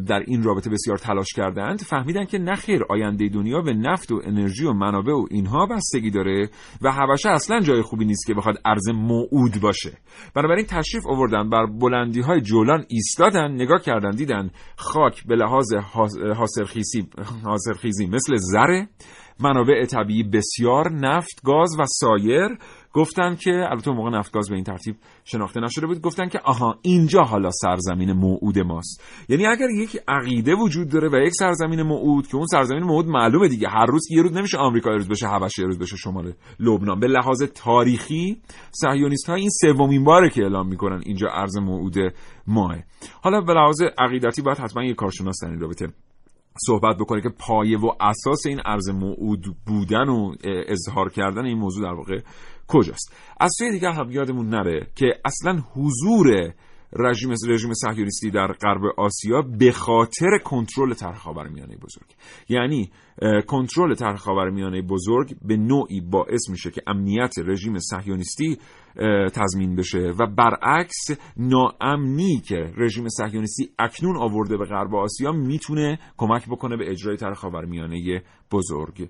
در 0.06 0.22
این 0.26 0.42
رابطه 0.42 0.70
بسیار 0.70 0.98
تلاش 0.98 1.32
کردند 1.36 1.80
فهمیدن 1.80 2.24
که 2.24 2.38
نخیر 2.38 2.84
آینده 2.88 3.28
دنیا 3.28 3.60
به 3.60 3.74
نفت 3.74 4.12
و 4.12 4.20
انرژی 4.24 4.64
و 4.64 4.72
منابع 4.72 5.12
و 5.12 5.26
اینها 5.30 5.66
بستگی 5.66 6.10
داره 6.10 6.50
و 6.82 6.92
حبشه 6.92 7.30
اصلا 7.30 7.60
جای 7.60 7.82
خوبی 7.82 8.04
نیست 8.04 8.26
که 8.26 8.34
بخواد 8.34 8.56
ارز 8.64 8.88
موعود 8.88 9.60
باشه. 9.62 9.98
بنابراین 10.34 10.66
تشریف 10.66 11.06
آوردن 11.06 11.50
بر 11.50 11.66
بلندی 11.66 12.20
های 12.20 12.40
جولان 12.40 12.84
ایستادن 12.88 13.52
نگاه 13.52 13.82
کردن 13.82 14.10
دیدن 14.10 14.50
خاک 14.76 15.26
به 15.26 15.36
لحاظ 15.36 15.74
حاصلخیزی 17.44 18.06
مثل 18.06 18.36
زره 18.36 18.88
منابع 19.40 19.84
طبیعی 19.84 20.22
بسیار 20.22 20.92
نفت 20.92 21.42
گاز 21.44 21.76
و 21.78 21.84
سایر 21.86 22.58
گفتن 22.94 23.34
که 23.34 23.50
البته 23.70 23.90
موقع 23.90 24.10
نفت 24.10 24.32
گاز 24.32 24.48
به 24.48 24.54
این 24.54 24.64
ترتیب 24.64 24.96
شناخته 25.24 25.60
نشده 25.60 25.86
بود 25.86 26.00
گفتن 26.00 26.28
که 26.28 26.38
آها 26.44 26.78
اینجا 26.82 27.22
حالا 27.22 27.50
سرزمین 27.50 28.12
موعود 28.12 28.58
ماست. 28.58 29.02
یعنی 29.28 29.46
اگر 29.46 29.70
یک 29.70 29.96
عقیده 30.08 30.54
وجود 30.54 30.88
داره 30.88 31.08
و 31.08 31.26
یک 31.26 31.32
سرزمین 31.38 31.82
موعود 31.82 32.26
که 32.26 32.36
اون 32.36 32.46
سرزمین 32.46 32.82
موعود 32.82 33.06
معلومه 33.06 33.48
دیگه 33.48 33.68
هر 33.68 33.86
روز 33.86 34.02
یه 34.10 34.22
روز 34.22 34.32
نمیشه 34.32 34.58
آمریکا 34.58 34.90
یه 34.90 34.96
روز 34.96 35.08
بشه 35.08 35.26
حبشه 35.26 35.62
یه 35.62 35.66
روز 35.66 35.78
بشه 35.78 35.96
شمال 35.96 36.32
لبنان. 36.60 37.00
به 37.00 37.06
لحاظ 37.06 37.42
تاریخی 37.42 38.40
صهیونیست 38.70 39.28
ها 39.28 39.34
این 39.34 39.50
سومین 39.60 40.04
باره 40.04 40.30
که 40.30 40.42
اعلام 40.42 40.68
می‌کنن 40.68 41.02
اینجا 41.06 41.28
ارز 41.28 41.56
موعود 41.56 41.94
ماه. 42.46 42.76
حالا 43.22 43.40
به 43.40 43.52
لحاظ 43.52 43.82
عقیدتی 43.98 44.42
باید 44.42 44.58
حتما 44.58 44.84
یه 44.84 44.94
کارشناس 44.94 45.36
در 45.42 45.50
این 45.50 45.60
رابطه 45.60 45.88
صحبت 46.66 46.96
بکنه 46.96 47.20
که 47.20 47.28
پایه 47.28 47.78
و 47.78 47.90
اساس 48.00 48.46
این 48.46 48.60
ارز 48.64 48.88
موعود 48.88 49.44
بودن 49.66 50.08
و 50.08 50.34
اظهار 50.44 51.10
کردن 51.10 51.44
این 51.44 51.58
موضوع 51.58 51.84
در 51.84 51.94
واقع 51.94 52.20
کجاست؟ 52.68 53.16
از 53.40 53.50
سوی 53.58 53.70
دیگر 53.70 53.92
هم 53.92 54.10
یادمون 54.10 54.48
نره 54.48 54.86
که 54.94 55.06
اصلا 55.24 55.62
حضور 55.74 56.54
رژیم 56.98 57.30
رژیم 57.48 57.72
صهیونیستی 57.74 58.30
در 58.30 58.46
غرب 58.46 58.84
آسیا 58.96 59.42
به 59.58 59.72
خاطر 59.72 60.38
کنترل 60.44 60.94
طرح 60.94 61.18
خاورمیانه 61.18 61.76
بزرگ. 61.76 62.06
یعنی 62.48 62.90
کنترل 63.46 63.94
طرح 63.94 64.16
خاورمیانه 64.16 64.82
بزرگ 64.82 65.36
به 65.42 65.56
نوعی 65.56 66.00
باعث 66.00 66.50
میشه 66.50 66.70
که 66.70 66.82
امنیت 66.86 67.34
رژیم 67.38 67.78
صهیونیستی 67.78 68.58
تضمین 69.32 69.76
بشه 69.76 70.12
و 70.18 70.26
برعکس 70.26 71.06
ناامنی 71.36 72.42
که 72.48 72.72
رژیم 72.76 73.08
صهیونیستی 73.08 73.70
اکنون 73.78 74.16
آورده 74.16 74.56
به 74.56 74.64
غرب 74.64 74.94
آسیا 74.94 75.32
می‌تونه 75.32 75.98
کمک 76.16 76.46
بکنه 76.48 76.76
به 76.76 76.90
اجرای 76.90 77.16
طرح 77.16 77.34
خاورمیانه 77.34 78.22
بزرگ. 78.52 79.08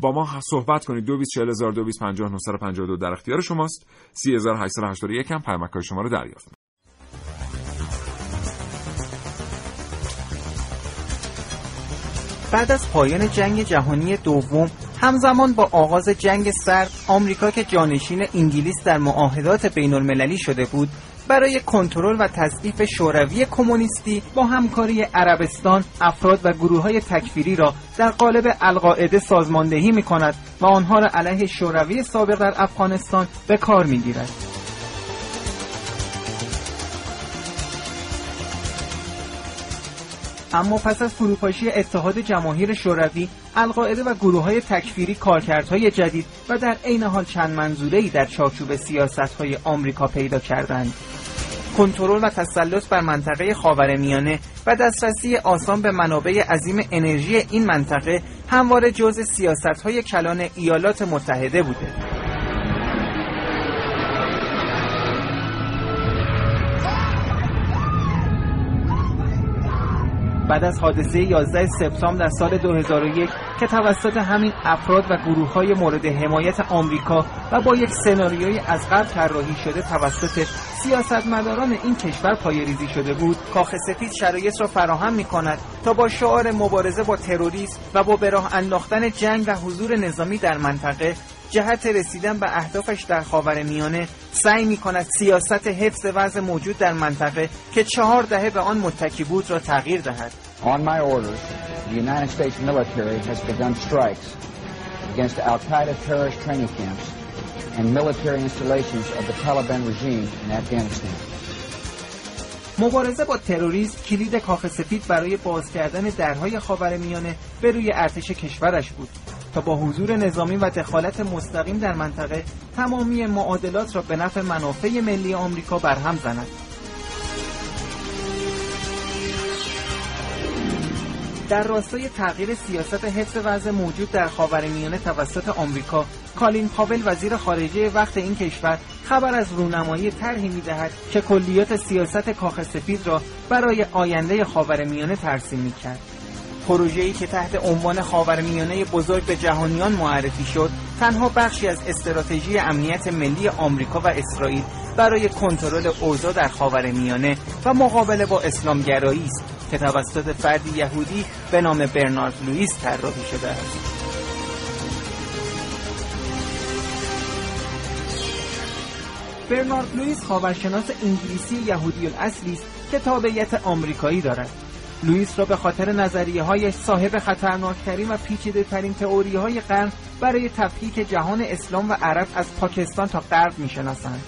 با 0.00 0.12
ما 0.12 0.28
صحبت 0.50 0.84
کنید. 0.84 1.04
224000 1.04 2.96
در 2.96 3.12
اختیار 3.12 3.40
شماست. 3.40 3.86
3881 4.12 5.32
هم 5.32 5.42
پیامک 5.42 5.80
شما 5.80 6.02
رو 6.02 6.08
دریافت. 6.08 6.48
بعد 12.52 12.72
از 12.72 12.92
پایان 12.92 13.30
جنگ 13.30 13.62
جهانی 13.62 14.16
دوم 14.16 14.70
همزمان 15.00 15.52
با 15.52 15.68
آغاز 15.72 16.08
جنگ 16.08 16.50
سرد 16.50 16.90
آمریکا 17.08 17.50
که 17.50 17.64
جانشین 17.64 18.26
انگلیس 18.34 18.84
در 18.84 18.98
معاهدات 18.98 19.66
بین 19.66 19.94
المللی 19.94 20.38
شده 20.38 20.64
بود 20.64 20.88
برای 21.28 21.60
کنترل 21.60 22.16
و 22.20 22.28
تضعیف 22.28 22.82
شوروی 22.82 23.46
کمونیستی 23.50 24.22
با 24.34 24.44
همکاری 24.44 25.02
عربستان 25.02 25.84
افراد 26.00 26.40
و 26.44 26.52
گروه 26.52 26.82
های 26.82 27.00
تکفیری 27.00 27.56
را 27.56 27.74
در 27.96 28.10
قالب 28.10 28.56
القاعده 28.60 29.18
سازماندهی 29.18 29.90
می 29.90 30.02
کند 30.02 30.34
و 30.60 30.66
آنها 30.66 30.98
را 30.98 31.08
علیه 31.14 31.46
شوروی 31.46 32.02
سابق 32.02 32.38
در 32.38 32.54
افغانستان 32.62 33.26
به 33.46 33.56
کار 33.56 33.84
می 33.86 33.98
گیرد. 33.98 34.30
اما 40.52 40.76
پس 40.78 41.02
از 41.02 41.14
فروپاشی 41.14 41.70
اتحاد 41.70 42.18
جماهیر 42.18 42.74
شوروی 42.74 43.28
القاعده 43.56 44.02
و 44.02 44.14
گروه 44.14 44.42
های 44.42 44.60
تکفیری 44.60 45.14
کارکردهای 45.14 45.90
جدید 45.90 46.26
و 46.48 46.58
در 46.58 46.76
عین 46.84 47.02
حال 47.02 47.24
چند 47.24 47.50
منظوره‌ای 47.50 48.08
در 48.08 48.24
چارچوب 48.24 48.76
سیاست 48.76 49.18
های 49.18 49.58
آمریکا 49.64 50.06
پیدا 50.06 50.38
کردند 50.38 50.92
کنترل 51.78 52.24
و 52.24 52.28
تسلط 52.28 52.88
بر 52.88 53.00
منطقه 53.00 53.54
خاورمیانه 53.54 54.38
و 54.66 54.76
دسترسی 54.76 55.36
آسان 55.36 55.82
به 55.82 55.90
منابع 55.90 56.42
عظیم 56.42 56.88
انرژی 56.90 57.36
این 57.36 57.66
منطقه 57.66 58.22
همواره 58.48 58.90
جز 58.90 59.20
سیاست 59.20 59.82
های 59.84 60.02
کلان 60.02 60.48
ایالات 60.54 61.02
متحده 61.02 61.62
بوده. 61.62 62.17
بعد 70.48 70.64
از 70.64 70.78
حادثه 70.80 71.18
11 71.18 71.66
سپتامبر 71.66 72.24
در 72.24 72.30
سال 72.38 72.58
2001 72.58 73.30
که 73.60 73.66
توسط 73.66 74.16
همین 74.16 74.52
افراد 74.64 75.04
و 75.10 75.16
گروه 75.16 75.52
های 75.52 75.74
مورد 75.74 76.06
حمایت 76.06 76.60
آمریکا 76.60 77.24
و 77.52 77.60
با 77.60 77.76
یک 77.76 77.90
سناریوی 77.90 78.60
از 78.66 78.88
قبل 78.90 79.08
طراحی 79.08 79.54
شده 79.64 79.82
توسط 79.82 80.46
سیاستمداران 80.82 81.72
این 81.84 81.96
کشور 81.96 82.34
پایریزی 82.34 82.88
شده 82.88 83.14
بود. 83.14 83.36
کاخ 83.54 83.74
سفید 83.86 84.12
شرایط 84.12 84.60
را 84.60 84.66
فراهم 84.66 85.12
می 85.12 85.24
کند 85.24 85.58
تا 85.84 85.92
با 85.92 86.08
شعار 86.08 86.50
مبارزه 86.50 87.02
با 87.02 87.16
تروریسم 87.16 87.80
و 87.94 88.04
با 88.04 88.16
به 88.16 88.30
راه 88.30 88.54
انداختن 88.54 89.10
جنگ 89.10 89.44
و 89.46 89.54
حضور 89.54 89.96
نظامی 89.96 90.38
در 90.38 90.58
منطقه 90.58 91.14
جهت 91.50 91.86
رسیدن 91.86 92.38
به 92.38 92.56
اهدافش 92.56 93.02
در 93.02 93.20
خاور 93.20 93.62
میانه 93.62 94.08
سعی 94.32 94.64
می 94.64 94.76
کند 94.76 95.06
سیاست 95.18 95.66
حفظ 95.66 96.06
وضع 96.14 96.40
موجود 96.40 96.78
در 96.78 96.92
منطقه 96.92 97.48
که 97.74 97.84
چهار 97.84 98.22
دهه 98.22 98.50
به 98.50 98.60
آن 98.60 98.78
متکی 98.78 99.24
بود 99.24 99.50
را 99.50 99.58
تغییر 99.58 100.00
دهد 100.00 100.32
On 100.62 100.84
my 100.84 101.00
orders, 101.00 101.42
the 101.88 101.94
United 102.04 102.30
States 102.30 102.58
military 102.70 103.18
has 103.30 103.40
begun 103.52 103.74
strikes 103.86 104.26
against 105.12 105.36
Al-Qaeda 105.38 105.94
terrorist 106.06 106.38
training 106.44 106.70
camps 106.78 107.06
and 107.78 107.94
military 107.94 108.40
installations 108.48 109.06
of 109.18 109.22
the 109.28 109.36
Taliban 109.44 109.80
regime 109.86 110.26
in 110.44 110.50
Afghanistan. 110.50 111.14
مبارزه 112.78 113.24
با 113.24 113.36
تروریسم 113.36 113.98
کلید 114.02 114.34
کاخ 114.34 114.66
سفید 114.66 115.06
برای 115.08 115.36
باز 115.36 115.72
کردن 115.72 116.02
درهای 116.02 116.58
خاورمیانه 116.58 117.34
به 117.60 117.70
روی 117.70 117.90
ارتش 117.94 118.30
کشورش 118.30 118.90
بود 118.90 119.08
با 119.60 119.76
حضور 119.76 120.16
نظامی 120.16 120.56
و 120.56 120.70
دخالت 120.70 121.20
مستقیم 121.20 121.78
در 121.78 121.94
منطقه 121.94 122.44
تمامی 122.76 123.26
معادلات 123.26 123.96
را 123.96 124.02
به 124.02 124.16
نفع 124.16 124.40
منافع 124.40 125.00
ملی 125.00 125.34
آمریکا 125.34 125.78
برهم 125.78 126.18
زند. 126.24 126.46
در 131.48 131.62
راستای 131.62 132.08
تغییر 132.08 132.54
سیاست 132.54 133.04
حفظ 133.04 133.36
وضع 133.44 133.70
موجود 133.70 134.10
در 134.10 134.26
خاورمیانه 134.26 134.98
توسط 134.98 135.48
آمریکا 135.48 136.04
کالین 136.36 136.68
پاول 136.68 137.02
وزیر 137.04 137.36
خارجه 137.36 137.90
وقت 137.90 138.16
این 138.16 138.36
کشور 138.36 138.78
خبر 139.04 139.34
از 139.34 139.52
رونمایی 139.52 140.10
طرحی 140.10 140.48
می‌دهد 140.48 140.90
که 141.10 141.20
کلیات 141.20 141.76
سیاست 141.76 142.30
کاخ 142.30 142.62
سفید 142.62 143.06
را 143.06 143.22
برای 143.48 143.86
آینده 143.92 144.44
خاورمیانه 144.44 145.16
ترسیم 145.16 145.58
می‌کرد. 145.58 146.17
پروژه‌ای 146.68 147.12
که 147.12 147.26
تحت 147.26 147.64
عنوان 147.64 148.00
خاورمیانه 148.00 148.84
بزرگ 148.84 149.24
به 149.24 149.36
جهانیان 149.36 149.92
معرفی 149.92 150.44
شد 150.44 150.70
تنها 151.00 151.28
بخشی 151.28 151.68
از 151.68 151.78
استراتژی 151.86 152.58
امنیت 152.58 153.08
ملی 153.08 153.48
آمریکا 153.48 154.00
و 154.00 154.06
اسرائیل 154.08 154.62
برای 154.96 155.28
کنترل 155.28 155.90
اوضاع 156.00 156.32
در 156.32 156.48
خاورمیانه 156.48 157.36
و 157.64 157.74
مقابله 157.74 158.26
با 158.26 158.40
اسلامگرایی 158.40 159.24
است 159.24 159.44
که 159.70 159.78
توسط 159.78 160.36
فردی 160.36 160.78
یهودی 160.78 161.24
به 161.50 161.60
نام 161.60 161.78
برنارد 161.78 162.34
لوئیس 162.46 162.70
طراحی 162.82 163.24
شده 163.30 163.48
است. 163.48 163.98
برنارد 169.50 169.96
لوئیس 169.96 170.24
خاورشناس 170.24 170.84
انگلیسی 171.04 171.56
یهودی 171.56 172.06
الاصلی 172.06 172.52
است 172.52 172.64
که 172.90 172.98
تابعیت 172.98 173.54
آمریکایی 173.54 174.20
دارد. 174.20 174.67
لوئیس 175.02 175.38
را 175.38 175.44
به 175.44 175.56
خاطر 175.56 175.92
نظریه 175.92 176.42
های 176.42 176.72
صاحب 176.72 177.18
خطرناکترین 177.18 178.08
و 178.08 178.16
پیچیده 178.16 178.64
ترین 178.64 178.94
تئوری 178.94 179.36
های 179.36 179.60
قرن 179.60 179.92
برای 180.20 180.48
تفکیک 180.48 181.10
جهان 181.10 181.42
اسلام 181.42 181.90
و 181.90 181.92
عرب 182.02 182.28
از 182.34 182.46
پاکستان 182.60 183.08
تا 183.08 183.20
غرب 183.20 183.58
می‌شناسند. 183.58 184.22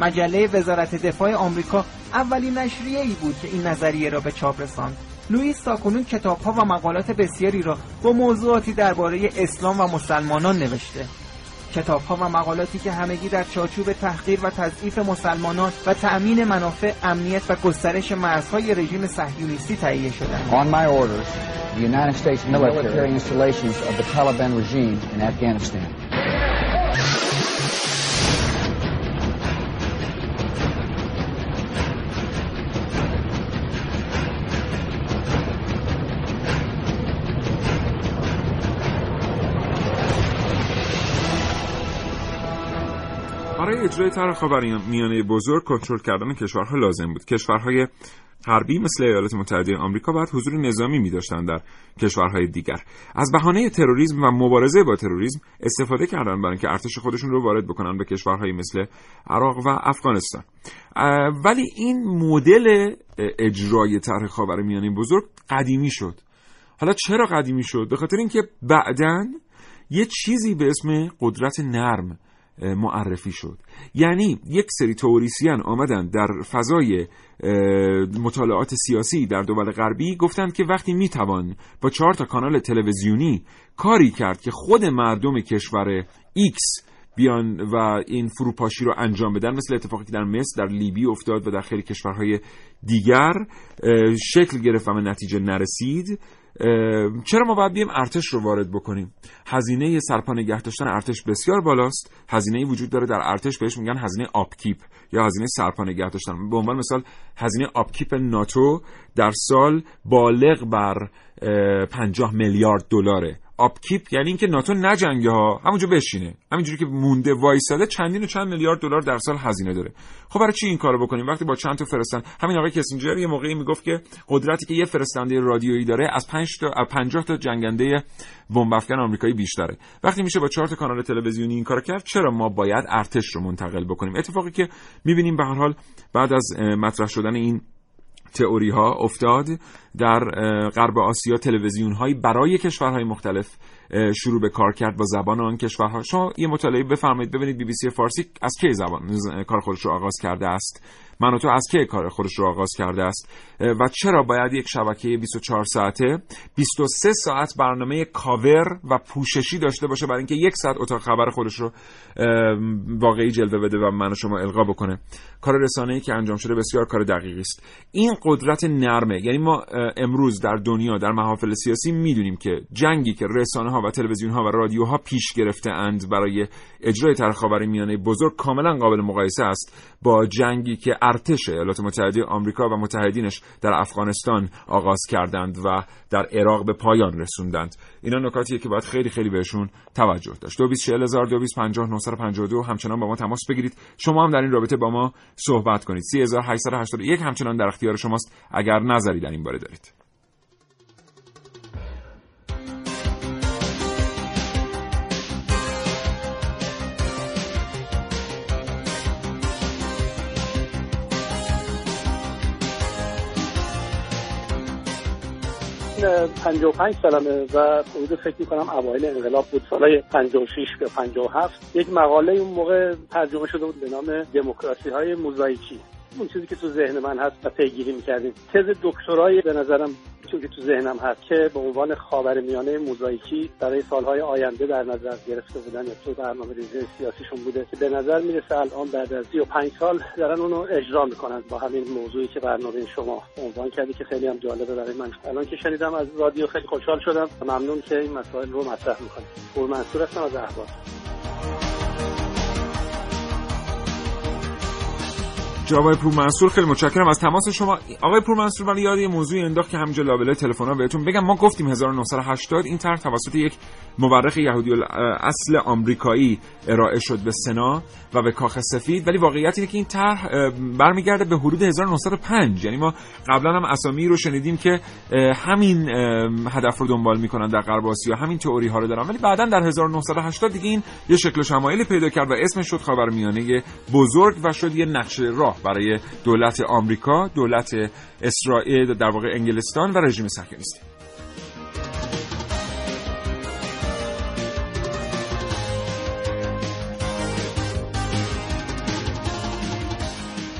مجله 0.00 0.46
وزارت 0.46 0.94
دفاع 0.94 1.34
آمریکا 1.34 1.84
اولین 2.14 2.58
نشریه 2.58 3.00
ای 3.00 3.12
بود 3.12 3.36
که 3.42 3.48
این 3.48 3.66
نظریه 3.66 4.10
را 4.10 4.20
به 4.20 4.32
چاپ 4.32 4.60
رساند. 4.60 4.96
لوئیس 5.30 5.60
تاکنون 5.60 6.04
کتاب 6.04 6.40
ها 6.40 6.52
و 6.52 6.64
مقالات 6.64 7.10
بسیاری 7.10 7.62
را 7.62 7.78
با 8.02 8.12
موضوعاتی 8.12 8.72
درباره 8.72 9.30
اسلام 9.36 9.80
و 9.80 9.86
مسلمانان 9.86 10.58
نوشته. 10.58 11.06
کتاب 11.74 12.02
ها 12.02 12.16
و 12.16 12.28
مقالاتی 12.28 12.78
که 12.78 12.92
همگی 12.92 13.28
در 13.28 13.44
چارچوب 13.44 13.92
تحقیر 13.92 14.40
و 14.42 14.50
تضعیف 14.50 14.98
مسلمانان 14.98 15.72
و 15.86 15.94
تأمین 15.94 16.44
منافع 16.44 16.92
امنیت 17.02 17.42
و 17.48 17.56
گسترش 17.64 18.12
مرزهای 18.12 18.74
رژیم 18.74 19.06
صهیونیستی 19.06 19.76
تهیه 19.76 20.12
شدند. 20.12 20.50
On 20.50 20.70
my 20.70 20.86
orders, 20.86 21.28
the 21.76 21.82
United 21.82 22.16
States 22.16 22.44
military 22.46 23.10
installations 23.10 23.76
of 23.88 23.96
the 23.96 24.02
Taliban 24.14 24.52
regime 24.56 24.98
in 25.14 25.20
Afghanistan. 25.20 26.05
برای 43.76 43.88
اجرای 43.88 44.10
طرح 44.10 44.88
میانه 44.90 45.22
بزرگ 45.22 45.64
کنترل 45.64 45.98
کردن 45.98 46.34
کشورها 46.34 46.76
لازم 46.78 47.12
بود. 47.12 47.24
کشورهای 47.24 47.86
غربی 48.46 48.78
مثل 48.78 49.04
ایالات 49.04 49.34
متحده 49.34 49.76
آمریکا 49.76 50.12
باید 50.12 50.28
حضور 50.32 50.60
نظامی 50.60 50.98
می 50.98 51.10
در 51.10 51.60
کشورهای 52.00 52.46
دیگر. 52.46 52.82
از 53.14 53.32
بهانه 53.32 53.70
تروریسم 53.70 54.22
و 54.22 54.30
مبارزه 54.30 54.84
با 54.84 54.96
تروریسم 54.96 55.40
استفاده 55.60 56.06
کردن 56.06 56.42
برای 56.42 56.52
اینکه 56.52 56.70
ارتش 56.70 56.98
خودشون 56.98 57.30
رو 57.30 57.42
وارد 57.42 57.66
بکنن 57.66 57.96
به 57.96 58.04
کشورهایی 58.04 58.52
مثل 58.52 58.84
عراق 59.26 59.66
و 59.66 59.68
افغانستان. 59.82 60.42
ولی 61.44 61.64
این 61.76 62.04
مدل 62.04 62.94
اجرای 63.38 64.00
طرح 64.00 64.26
خاورمیانه 64.26 64.90
بزرگ 64.90 65.24
قدیمی 65.50 65.90
شد. 65.90 66.14
حالا 66.80 66.92
چرا 67.06 67.26
قدیمی 67.26 67.62
شد؟ 67.62 67.86
به 67.90 67.96
خاطر 67.96 68.16
اینکه 68.16 68.42
بعدا 68.62 69.24
یه 69.90 70.04
چیزی 70.04 70.54
به 70.54 70.66
اسم 70.66 71.08
قدرت 71.20 71.60
نرم 71.60 72.18
معرفی 72.58 73.32
شد. 73.32 73.58
یعنی 73.94 74.38
یک 74.46 74.66
سری 74.70 74.94
تئوریسین 74.94 75.62
آمدن 75.62 76.06
در 76.06 76.28
فضای 76.52 77.06
مطالعات 78.20 78.74
سیاسی 78.74 79.26
در 79.26 79.42
دول 79.42 79.70
غربی 79.70 80.16
گفتند 80.16 80.52
که 80.52 80.64
وقتی 80.64 80.94
می‌توان 80.94 81.56
با 81.80 81.90
چهار 81.90 82.14
تا 82.14 82.24
کانال 82.24 82.58
تلویزیونی 82.58 83.44
کاری 83.76 84.10
کرد 84.10 84.40
که 84.40 84.50
خود 84.50 84.84
مردم 84.84 85.40
کشور 85.40 86.04
X 86.32 86.86
بیان 87.16 87.60
و 87.60 88.02
این 88.06 88.28
فروپاشی 88.28 88.84
رو 88.84 88.94
انجام 88.98 89.32
بدن 89.32 89.50
مثل 89.50 89.74
اتفاقی 89.74 90.04
که 90.04 90.12
در 90.12 90.24
مصر 90.24 90.64
در 90.64 90.72
لیبی 90.72 91.06
افتاد 91.06 91.48
و 91.48 91.50
در 91.50 91.60
خیلی 91.60 91.82
کشورهای 91.82 92.40
دیگر 92.82 93.32
شکل 94.32 94.58
گرفت 94.58 94.88
و 94.88 94.92
نتیجه 94.92 95.38
نرسید 95.38 96.18
چرا 97.24 97.44
ما 97.46 97.54
باید 97.54 97.72
بیایم 97.72 97.88
ارتش 97.90 98.26
رو 98.26 98.40
وارد 98.42 98.70
بکنیم؟ 98.70 99.14
هزینه 99.46 100.00
سرپا 100.00 100.32
نگه 100.32 100.60
داشتن 100.60 100.88
ارتش 100.88 101.22
بسیار 101.22 101.60
بالاست. 101.60 102.24
هزینه 102.28 102.66
وجود 102.66 102.90
داره 102.90 103.06
در 103.06 103.20
ارتش 103.22 103.58
بهش 103.58 103.78
میگن 103.78 103.96
هزینه 103.98 104.28
upkeep 104.34 104.76
یا 105.12 105.24
هزینه 105.26 105.46
سرپا 105.46 105.84
نگه 105.84 106.08
داشتن. 106.08 106.50
به 106.50 106.56
عنوان 106.56 106.76
مثال 106.76 107.02
هزینه 107.36 107.68
upkeep 107.74 108.14
ناتو 108.14 108.80
در 109.16 109.30
سال 109.34 109.82
بالغ 110.04 110.64
بر 110.64 111.10
50 111.86 112.34
میلیارد 112.34 112.86
دلاره. 112.90 113.38
upkeep 113.58 114.12
یعنی 114.12 114.28
اینکه 114.28 114.46
ناتو 114.46 114.74
نجنگه 114.74 115.30
ها. 115.30 115.60
همونجا 115.64 115.88
بشینه. 115.88 116.34
همینجوری 116.52 116.78
که 116.78 116.84
مونده 116.84 117.34
وایساده 117.34 117.86
چندین 117.86 118.22
و 118.22 118.26
چند 118.26 118.48
میلیارد 118.48 118.80
دلار 118.80 119.00
در 119.00 119.18
سال 119.18 119.36
هزینه 119.38 119.74
داره. 119.74 119.92
خب 120.28 120.40
برای 120.40 120.52
چی 120.52 120.66
این 120.66 120.78
کارو 120.78 121.06
بکنیم؟ 121.06 121.26
وقتی 121.26 121.44
با 121.44 121.54
چند 121.54 121.74
تا 121.74 121.84
فرستن 121.84 122.22
همین 122.40 122.58
آقای 122.58 122.70
کیسینجر 122.70 123.18
یه 123.18 123.26
موقعی 123.26 123.54
می‌گفت 123.54 123.84
که 123.84 124.00
قدرتی 124.28 124.66
که 124.66 124.74
یه 124.74 124.84
فرستنده 124.84 125.40
رادیویی 125.40 125.84
داره 125.84 126.08
از 126.12 126.28
5 126.28 126.58
تا 126.60 126.84
50 126.90 127.24
تا 127.24 127.36
جنگنده 127.36 128.04
بمب 128.50 128.74
افکن 128.74 128.94
آمریکایی 128.94 129.34
بیشتره. 129.34 129.76
وقتی 130.04 130.22
میشه 130.22 130.40
با 130.40 130.48
چهار 130.48 130.66
تا 130.66 130.76
کانال 130.76 131.02
تلویزیونی 131.02 131.54
این 131.54 131.64
کار 131.64 131.80
کرد 131.80 132.04
چرا 132.04 132.30
ما 132.30 132.48
باید 132.48 132.84
ارتش 132.88 133.26
رو 133.34 133.40
منتقل 133.40 133.84
بکنیم؟ 133.84 134.16
اتفاقی 134.16 134.50
که 134.50 134.68
می‌بینیم 135.04 135.36
به 135.36 135.44
هر 135.44 135.54
حال 135.54 135.74
بعد 136.12 136.32
از 136.32 136.52
مطرح 136.58 137.06
شدن 137.06 137.34
این 137.34 137.60
تئوری 138.36 138.70
ها 138.70 138.94
افتاد 138.94 139.46
در 139.98 140.18
غرب 140.68 140.98
آسیا 140.98 141.36
تلویزیون 141.36 141.92
هایی 141.92 142.14
برای 142.14 142.58
کشورهای 142.58 143.04
مختلف 143.04 143.56
شروع 144.16 144.40
به 144.40 144.48
کار 144.48 144.72
کرد 144.72 144.96
با 144.96 145.04
زبان 145.06 145.40
آن 145.40 145.56
کشورها. 145.56 146.02
شما 146.02 146.32
یه 146.38 146.48
مطالعه 146.48 146.82
بفرمایید. 146.82 147.30
ببینید 147.32 147.58
بی 147.58 147.64
بی 147.64 147.72
سی 147.72 147.90
فارسی 147.90 148.26
از 148.42 148.52
کی 148.60 148.72
زبان 148.72 149.18
کار 149.44 149.60
خودش 149.60 149.80
رو 149.80 149.90
آغاز 149.90 150.14
کرده 150.22 150.48
است. 150.48 150.82
من 151.20 151.34
و 151.34 151.38
تو 151.38 151.48
از 151.48 151.66
کی 151.70 151.86
کار 151.86 152.08
خودش 152.08 152.38
رو 152.38 152.46
آغاز 152.48 152.70
کرده 152.78 153.02
است؟ 153.02 153.28
و 153.60 153.88
چرا 153.92 154.22
باید 154.22 154.52
یک 154.52 154.68
شبکه 154.68 155.08
24 155.08 155.64
ساعته 155.64 156.18
23 156.56 157.12
ساعت 157.12 157.52
برنامه 157.58 158.04
کاور 158.04 158.64
و 158.90 158.98
پوششی 158.98 159.58
داشته 159.58 159.86
باشه 159.86 160.06
برای 160.06 160.18
اینکه 160.18 160.34
یک 160.34 160.56
ساعت 160.56 160.76
اتاق 160.80 161.00
خبر 161.00 161.30
خودش 161.30 161.54
رو 161.54 161.72
واقعی 163.00 163.30
جلوه 163.30 163.58
بده 163.58 163.78
و 163.78 163.90
من 163.90 164.12
و 164.12 164.14
شما 164.14 164.38
القا 164.38 164.64
بکنه؟ 164.64 164.98
کار 165.40 165.54
رسانه 165.60 165.94
ای 165.94 166.00
که 166.00 166.14
انجام 166.14 166.36
شده 166.36 166.54
بسیار 166.54 166.84
کار 166.84 167.04
دقیقی 167.04 167.40
است. 167.40 167.62
این 167.92 168.14
قدرت 168.22 168.64
نرمه. 168.64 169.24
یعنی 169.24 169.38
ما 169.38 169.64
امروز 169.96 170.40
در 170.40 170.56
دنیا 170.56 170.98
در 170.98 171.12
محافل 171.12 171.52
سیاسی 171.54 171.92
می‌دونیم 171.92 172.36
که 172.36 172.60
جنگی 172.72 173.14
که 173.14 173.26
رسانه 173.30 173.70
ها 173.70 173.80
و 173.80 173.90
تلویزیون 173.90 174.32
ها 174.32 174.44
و 174.44 174.48
رادیوها 174.48 174.98
پیش 174.98 175.32
گرفته 175.32 175.70
اند 175.70 176.10
برای 176.10 176.46
اجرای 176.80 177.14
طرح 177.14 177.34
میانه 177.66 177.96
بزرگ 177.96 178.36
کاملا 178.36 178.76
قابل 178.76 179.00
مقایسه 179.00 179.44
است 179.44 179.96
با 180.02 180.26
جنگی 180.26 180.76
که 180.76 180.96
ارتش 181.06 181.48
ایالات 181.48 181.80
متحده 181.80 182.24
آمریکا 182.24 182.68
و 182.68 182.76
متحدینش 182.76 183.42
در 183.60 183.72
افغانستان 183.72 184.48
آغاز 184.66 185.00
کردند 185.08 185.58
و 185.58 185.82
در 186.10 186.26
عراق 186.32 186.66
به 186.66 186.72
پایان 186.72 187.20
رسوندند. 187.20 187.76
اینا 188.02 188.18
نکاتیه 188.18 188.58
که 188.58 188.68
باید 188.68 188.84
خیلی 188.84 189.10
خیلی 189.10 189.30
بهشون 189.30 189.70
توجه 189.94 190.32
داشت. 190.40 190.58
224000 190.58 192.66
همچنان 192.68 193.00
با 193.00 193.06
ما 193.06 193.16
تماس 193.16 193.40
بگیرید. 193.48 193.76
شما 193.98 194.24
هم 194.24 194.30
در 194.30 194.40
این 194.40 194.50
رابطه 194.50 194.76
با 194.76 194.90
ما 194.90 195.12
صحبت 195.36 195.84
کنید. 195.84 196.02
3881 196.02 197.20
همچنان 197.20 197.56
در 197.56 197.66
اختیار 197.66 197.96
شماست. 197.96 198.34
اگر 198.50 198.78
نظری 198.78 199.20
در 199.20 199.30
این 199.30 199.42
باره 199.42 199.58
دارید. 199.58 200.05
من 216.02 216.28
55 216.44 216.94
سالمه 217.02 217.46
و 217.54 217.82
حدود 217.82 218.18
فکر 218.18 218.34
می‌کنم 218.38 218.70
اوایل 218.70 219.04
انقلاب 219.06 219.46
بود 219.46 219.62
سالهای 219.70 220.02
56 220.12 220.68
یا 220.80 220.88
57 220.96 221.76
یک 221.76 221.92
مقاله 221.92 222.32
اون 222.32 222.50
موقع 222.50 222.94
ترجمه 223.10 223.46
شده 223.46 223.66
بود 223.66 223.80
به 223.80 223.88
نام 223.88 224.22
دموکراسی 224.22 224.90
های 224.90 225.14
موزاییکی. 225.14 225.80
اون 226.18 226.28
چیزی 226.28 226.46
که 226.46 226.56
تو 226.56 226.68
ذهن 226.68 226.98
من 226.98 227.18
هست 227.18 227.36
و 227.44 227.50
پیگیری 227.50 227.92
می‌کردیم. 227.92 228.32
تز 228.52 228.64
دکترای 228.82 229.40
به 229.40 229.52
نظرم 229.52 229.90
چون 230.26 230.40
که 230.40 230.48
تو 230.48 230.62
ذهنم 230.62 230.98
هست 230.98 231.22
که 231.22 231.50
به 231.54 231.60
عنوان 231.60 231.94
خاور 231.94 232.40
میانه 232.40 232.78
موزاییکی 232.78 233.50
برای 233.60 233.82
سالهای 233.82 234.20
آینده 234.20 234.66
در 234.66 234.82
نظر 234.82 235.16
گرفته 235.28 235.58
بودن. 235.58 235.86
یا 235.86 235.92
تو 236.04 236.14
برنامه 236.14 236.54
ریزی 236.54 236.86
سیاسیشون 236.98 237.44
بوده 237.44 237.66
که 237.70 237.76
به 237.76 237.88
نظر 237.88 238.20
می‌رسه 238.20 238.58
الان 238.58 238.88
بعد 238.92 239.12
از 239.12 239.26
35 239.32 239.72
سال 239.80 240.02
دارن 240.16 240.40
اونو 240.40 240.66
اجرا 240.70 241.04
می‌کنن 241.04 241.42
با 241.48 241.58
همین 241.58 241.84
موضوعی 241.88 242.26
که 242.26 242.40
برنامه 242.40 242.86
شما 242.86 243.22
عنوان 243.42 243.70
کردی 243.70 243.92
که 243.92 244.04
خیلی 244.04 244.26
هم 244.26 244.36
جالبه 244.36 244.74
برای 244.74 244.94
من. 244.94 245.10
الان 245.24 245.44
که 245.44 245.56
شنیدم 245.56 245.94
از 245.94 246.06
رادیو 246.18 246.46
خیلی 246.46 246.66
خوشحال 246.66 247.00
شدم 247.00 247.28
ممنون 247.42 247.80
که 247.80 247.98
این 247.98 248.12
مسائل 248.12 248.50
رو 248.50 248.64
مطرح 248.64 249.02
می‌کنید 249.02 249.28
پور 249.54 249.68
منصور 249.68 250.02
هستم 250.02 250.22
از 250.22 250.36
جواب 255.66 255.94
پور 255.94 256.14
منصور 256.14 256.50
خیلی 256.50 256.66
متشکرم. 256.66 257.08
از 257.08 257.18
تماس 257.18 257.48
شما 257.48 257.78
آقای 258.02 258.20
پور 258.20 258.36
منصور 258.36 258.68
ولی 258.68 258.82
یاد 258.82 258.98
یه 258.98 259.08
موضوع 259.08 259.44
انداخت 259.44 259.70
که 259.70 259.78
همینجا 259.78 260.02
لابلای 260.02 260.34
تلفن 260.34 260.78
بهتون 260.78 261.04
بگم. 261.04 261.20
ما 261.20 261.34
گفتیم 261.34 261.68
1980 261.68 262.66
این 262.66 262.78
طرح 262.78 262.96
توسط 262.96 263.34
یک 263.34 263.52
مورخ 263.98 264.36
یهودی 264.36 264.70
اصل 265.20 265.56
آمریکایی 265.64 266.38
ارائه 266.68 266.98
شد 266.98 267.18
به 267.18 267.30
سنا 267.30 267.82
و 268.14 268.22
به 268.22 268.32
کاخ 268.32 268.58
سفید. 268.60 269.08
ولی 269.08 269.18
واقعیت 269.18 269.58
اینه 269.58 269.70
که 269.70 269.78
این 269.78 269.86
طرح 269.86 270.28
برمیگرده 270.78 271.24
به 271.24 271.38
حدود 271.38 271.62
1905 271.62 272.64
یعنی 272.64 272.76
ما 272.76 272.94
قبلا 273.28 273.52
هم 273.52 273.64
اسامی 273.64 274.08
رو 274.08 274.16
شنیدیم 274.16 274.56
که 274.56 274.80
همین 275.34 275.88
هدف 276.50 276.78
رو 276.78 276.86
دنبال 276.86 277.18
می‌کنن 277.18 277.48
در 277.48 277.60
غرب 277.60 277.86
آسیا. 277.86 278.16
همین 278.16 278.38
تئوری 278.38 278.68
ها 278.68 278.78
رو 278.78 278.86
دارن. 278.86 279.08
ولی 279.08 279.18
بعدا 279.18 279.44
در 279.44 279.66
1980 279.66 280.52
دیگه 280.52 280.64
این 280.64 280.82
یه 281.08 281.16
شکل 281.16 281.42
شمایلی 281.42 281.84
پیدا 281.84 282.08
کرد 282.08 282.30
و 282.30 282.34
اسمش 282.38 282.66
شد 282.70 282.80
خاورمیانه 282.80 283.62
بزرگ 283.92 284.36
و 284.44 284.52
شد 284.52 284.76
یه 284.76 284.86
نقشه 284.86 285.24
راه. 285.24 285.55
برای 285.64 285.98
دولت 286.24 286.60
آمریکا 286.60 287.28
دولت 287.28 287.74
اسرائیل 288.22 288.94
در 288.94 289.10
واقع 289.10 289.28
انگلستان 289.32 289.90
و 289.90 289.98
رژیم 289.98 290.28
صهیونیستی. 290.28 290.80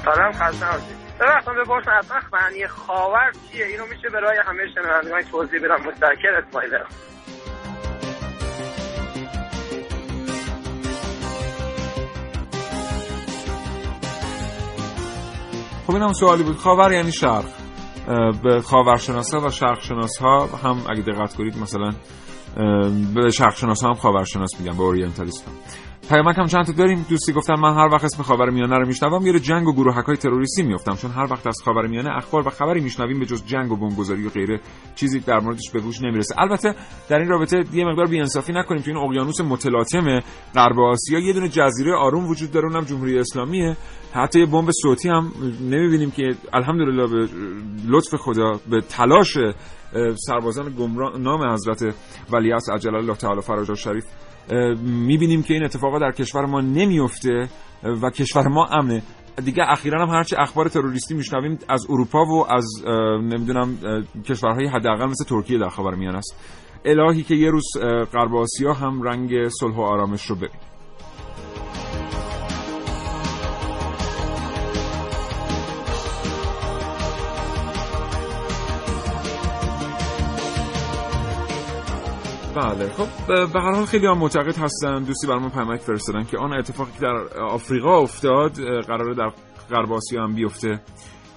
سلام 0.04 0.32
خسته 0.32 0.66
باشید 0.66 0.96
ببخشید 1.20 1.54
بپرسم 1.54 1.90
اصلا 1.90 2.20
معنی 2.32 2.66
خاور 2.66 3.32
چیه؟ 3.52 3.66
اینو 3.66 3.86
میشه 3.86 4.08
برای 4.08 4.38
همه 4.46 4.62
شنوندگان 4.74 5.22
توضیح 5.22 5.60
بدم. 5.64 5.88
متشکر 5.88 6.34
اسماعیل 6.46 6.70
خب 15.86 15.94
اینم 15.94 16.12
سوالی 16.12 16.42
بود. 16.42 16.56
خاور 16.56 16.92
یعنی 16.92 17.12
شرق. 17.12 17.44
به 18.42 18.60
خاورشناس 18.60 19.34
ها 19.34 19.40
و 19.40 19.50
شرق 19.50 19.80
شناس 19.82 20.18
ها 20.18 20.46
هم 20.46 20.82
اگه 20.90 21.02
دقت 21.02 21.36
کنید 21.36 21.58
مثلا 21.58 21.92
به 23.14 23.30
شرق 23.30 23.56
شناس 23.56 23.82
ها 23.82 23.88
هم 23.88 23.94
خاورشناس 23.94 24.60
میگن 24.60 24.76
به 24.76 24.82
اورینتالیست 24.82 25.44
ها 25.44 25.52
پیامک 26.08 26.38
هم 26.38 26.46
چند 26.46 26.64
تا 26.64 26.72
داریم 26.72 27.06
دوستی 27.08 27.32
گفتم 27.32 27.54
من 27.54 27.74
هر 27.74 27.88
وقت 27.92 28.04
اسم 28.04 28.22
خاورمیانه 28.22 28.78
رو 28.78 28.86
میشنوم 28.86 29.26
یه 29.26 29.40
جنگ 29.40 29.68
و 29.68 29.72
گروهک 29.72 30.04
های 30.04 30.16
تروریستی 30.16 30.62
میافتم. 30.62 30.94
چون 30.94 31.10
هر 31.10 31.32
وقت 31.32 31.46
از 31.46 31.56
خاورمیانه 31.64 32.16
اخبار 32.16 32.46
و 32.46 32.50
خبری 32.50 32.80
میشنویم 32.80 33.18
به 33.18 33.26
جز 33.26 33.46
جنگ 33.46 33.72
و 33.72 33.76
بمبگذاری 33.76 34.26
و 34.26 34.30
غیره 34.30 34.60
چیزی 34.94 35.20
در 35.20 35.40
موردش 35.40 35.70
به 35.70 35.80
گوش 35.80 36.02
نمی‌رسه. 36.02 36.34
البته 36.38 36.74
در 37.08 37.18
این 37.18 37.28
رابطه 37.28 37.64
یه 37.72 37.84
مقدار 37.84 38.06
بی‌انصافی 38.06 38.52
نکنیم 38.52 38.82
تو 38.82 38.90
این 38.90 38.96
اقیانوس 38.96 39.40
متلاطم 39.40 40.20
غرب 40.54 40.80
آسیا 40.80 41.18
یه 41.18 41.32
دونه 41.32 41.48
جزیره 41.48 41.94
آروم 41.94 42.26
وجود 42.28 42.50
داره 42.50 42.66
اونم 42.66 42.84
جمهوری 42.84 43.18
اسلامیه. 43.18 43.76
حتی 44.16 44.40
یه 44.40 44.46
بمب 44.46 44.70
صوتی 44.82 45.08
هم 45.08 45.32
نمی‌بینیم 45.60 46.10
که 46.10 46.34
الحمدلله 46.52 47.06
به 47.06 47.28
لطف 47.88 48.14
خدا 48.14 48.52
به 48.70 48.80
تلاش 48.80 49.38
سربازان 50.16 50.74
گمنام 50.78 51.52
حضرت 51.52 51.94
ولیعصر 52.32 52.72
عجل 52.72 52.94
الله 52.94 53.14
تعالی 53.14 53.40
فراج 53.40 53.74
شریف 53.74 54.04
می‌بینیم 54.82 55.42
که 55.42 55.54
این 55.54 55.64
اتفاقا 55.64 55.98
در 55.98 56.10
کشور 56.10 56.46
ما 56.46 56.60
نمیفته 56.60 57.48
و 58.02 58.10
کشور 58.10 58.48
ما 58.48 58.64
امنه. 58.64 59.02
دیگه 59.44 59.62
اخیرا 59.68 60.06
هم 60.06 60.08
هرچی 60.08 60.36
اخبار 60.36 60.68
تروریستی 60.68 61.14
میشنویم 61.14 61.58
از 61.68 61.86
اروپا 61.90 62.24
و 62.24 62.52
از 62.52 62.66
نمی‌دونم 63.22 63.78
کشورهای 64.28 64.66
حداقل 64.66 65.06
مثل 65.06 65.24
ترکیه 65.24 65.58
در 65.58 65.68
خبر 65.68 65.94
میان 65.94 66.16
است. 66.16 66.36
الهی 66.84 67.22
که 67.22 67.34
یه 67.34 67.50
روز 67.50 67.64
غرب 68.12 68.34
آسیا 68.36 68.72
هم 68.72 69.02
رنگ 69.02 69.48
صلح 69.48 69.76
و 69.76 69.80
آرامش 69.80 70.26
رو 70.26 70.36
ببینیم 70.36 70.60
بله. 82.56 82.88
خب 82.88 83.26
به 83.52 83.60
هر 83.60 83.72
حال 83.72 83.84
خیلی 83.84 84.06
هم 84.06 84.18
معتقد 84.18 84.56
هستن 84.58 85.02
دوستی 85.02 85.26
برام 85.26 85.50
پیامک 85.50 85.80
فرستادن 85.80 86.24
که 86.24 86.38
آن 86.38 86.52
اتفاقی 86.52 86.92
که 86.92 87.00
در 87.00 87.40
آفریقا 87.40 87.98
افتاد 87.98 88.52
قراره 88.82 89.14
در 89.14 89.30
غرب 89.70 89.92
آسیا 89.92 90.22
هم 90.24 90.34
بیفته 90.34 90.80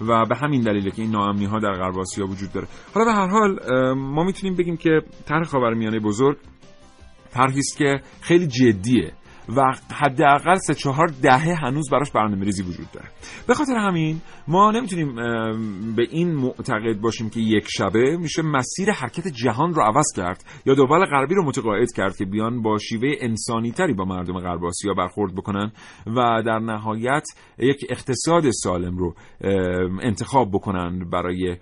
و 0.07 0.25
به 0.25 0.35
همین 0.35 0.61
دلیله 0.61 0.91
که 0.91 1.01
این 1.01 1.11
ناامنی 1.11 1.45
ها 1.45 1.59
در 1.59 1.73
غرب 1.73 1.99
آسیا 1.99 2.25
وجود 2.25 2.51
داره. 2.51 2.67
حالا 2.93 3.05
به 3.05 3.13
هر 3.13 3.27
حال 3.27 3.59
ما 3.93 4.23
می‌تونیم 4.23 4.55
بگیم 4.55 4.77
که 4.77 5.01
طرح 5.25 5.43
خاورمیانه 5.43 5.99
بزرگ 5.99 6.37
طرحی 7.33 7.59
است 7.59 7.77
که 7.77 8.01
خیلی 8.21 8.47
جدیه. 8.47 9.13
و 9.55 9.73
حداقل 9.93 10.55
سه 10.55 10.73
چهار 10.73 11.07
دهه 11.07 11.55
هنوز 11.61 11.89
براش 11.89 12.11
برنامه 12.11 12.45
ریزی 12.45 12.63
وجود 12.63 12.91
داره. 12.93 13.07
به 13.47 13.53
خاطر 13.53 13.73
همین 13.73 14.21
ما 14.47 14.71
نمی‌تونیم 14.71 15.15
به 15.95 16.07
این 16.09 16.35
معتقد 16.35 16.99
باشیم 17.01 17.29
که 17.29 17.39
یک 17.39 17.65
شبه 17.67 18.17
میشه 18.17 18.41
مسیر 18.41 18.91
حرکت 18.91 19.27
جهان 19.27 19.73
رو 19.73 19.81
عوض 19.81 20.07
کرد 20.15 20.43
یا 20.65 20.73
دول 20.73 21.05
غربی 21.05 21.35
رو 21.35 21.45
متقاعد 21.45 21.91
کرد 21.95 22.17
که 22.17 22.25
بیان 22.25 22.61
با 22.61 22.77
شیوه 22.77 23.11
انسانی 23.21 23.71
تری 23.71 23.93
با 23.93 24.05
مردم 24.05 24.39
غرب 24.39 24.65
آسیا 24.65 24.93
برخورد 24.93 25.35
بکنن 25.35 25.71
و 26.07 26.43
در 26.45 26.59
نهایت 26.59 27.23
یک 27.59 27.85
اقتصاد 27.89 28.49
سالم 28.51 28.97
رو 28.97 29.15
انتخاب 30.01 30.49
بکنن 30.51 31.09
برای 31.09 31.57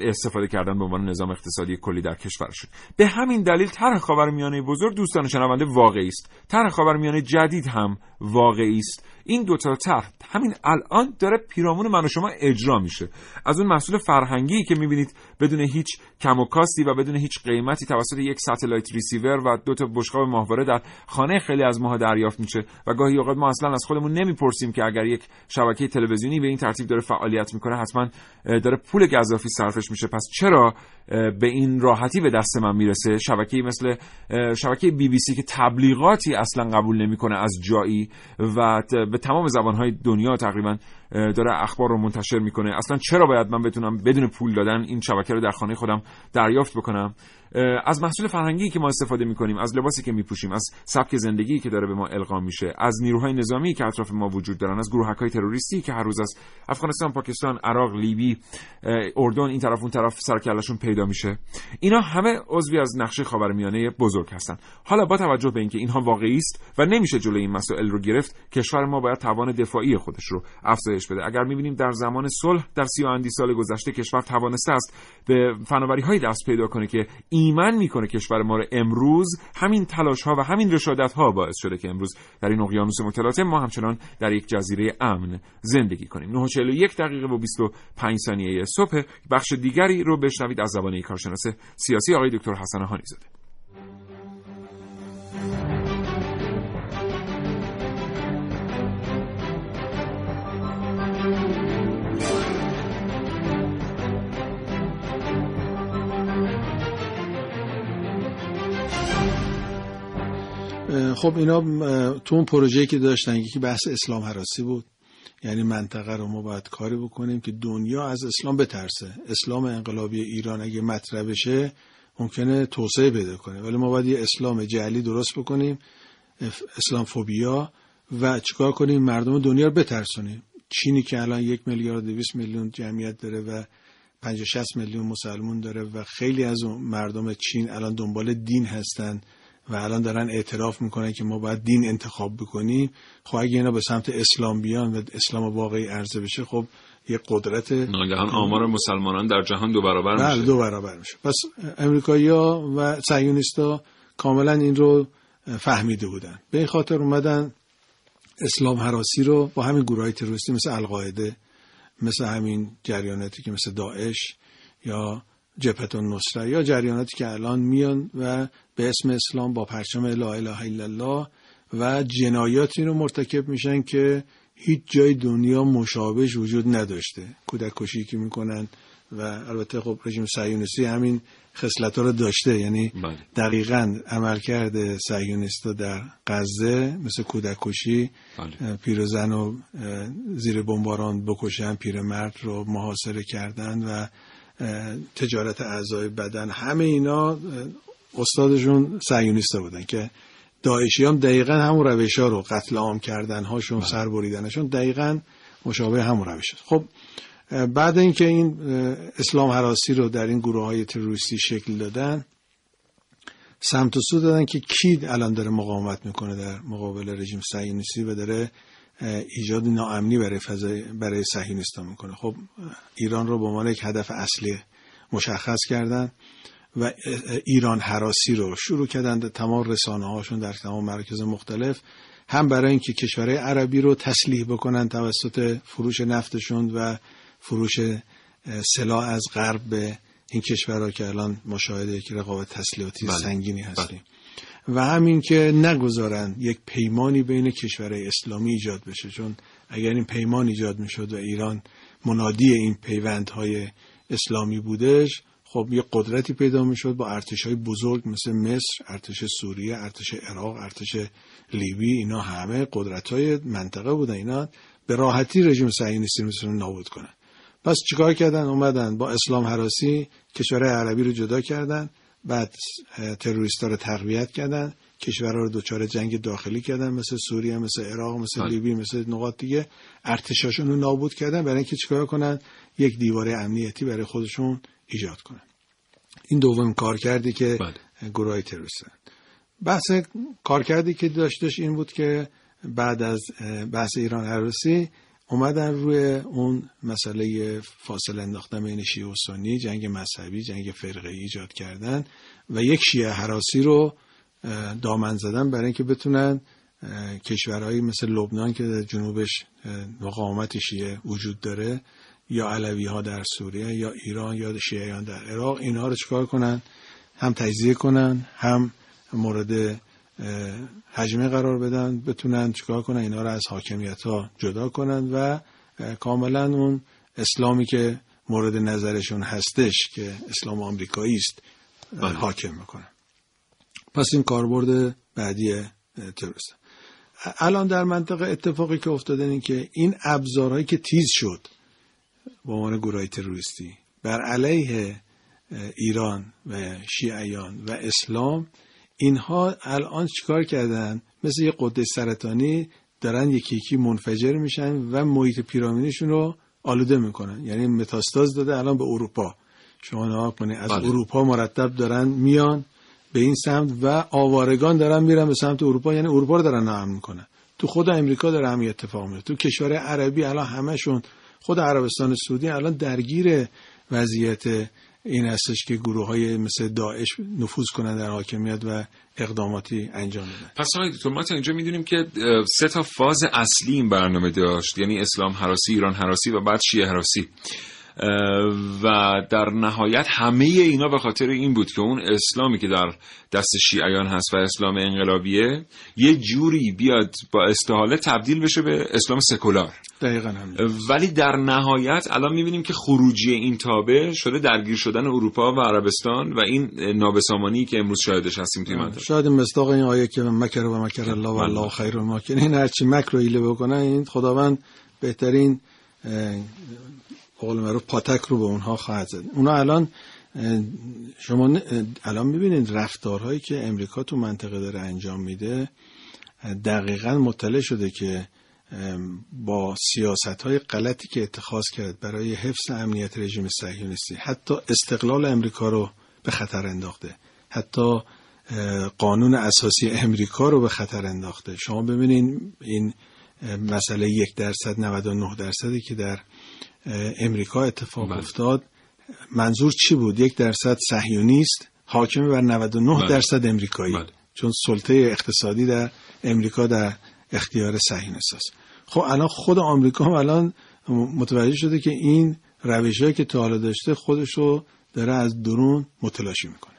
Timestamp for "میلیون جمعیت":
132.36-133.18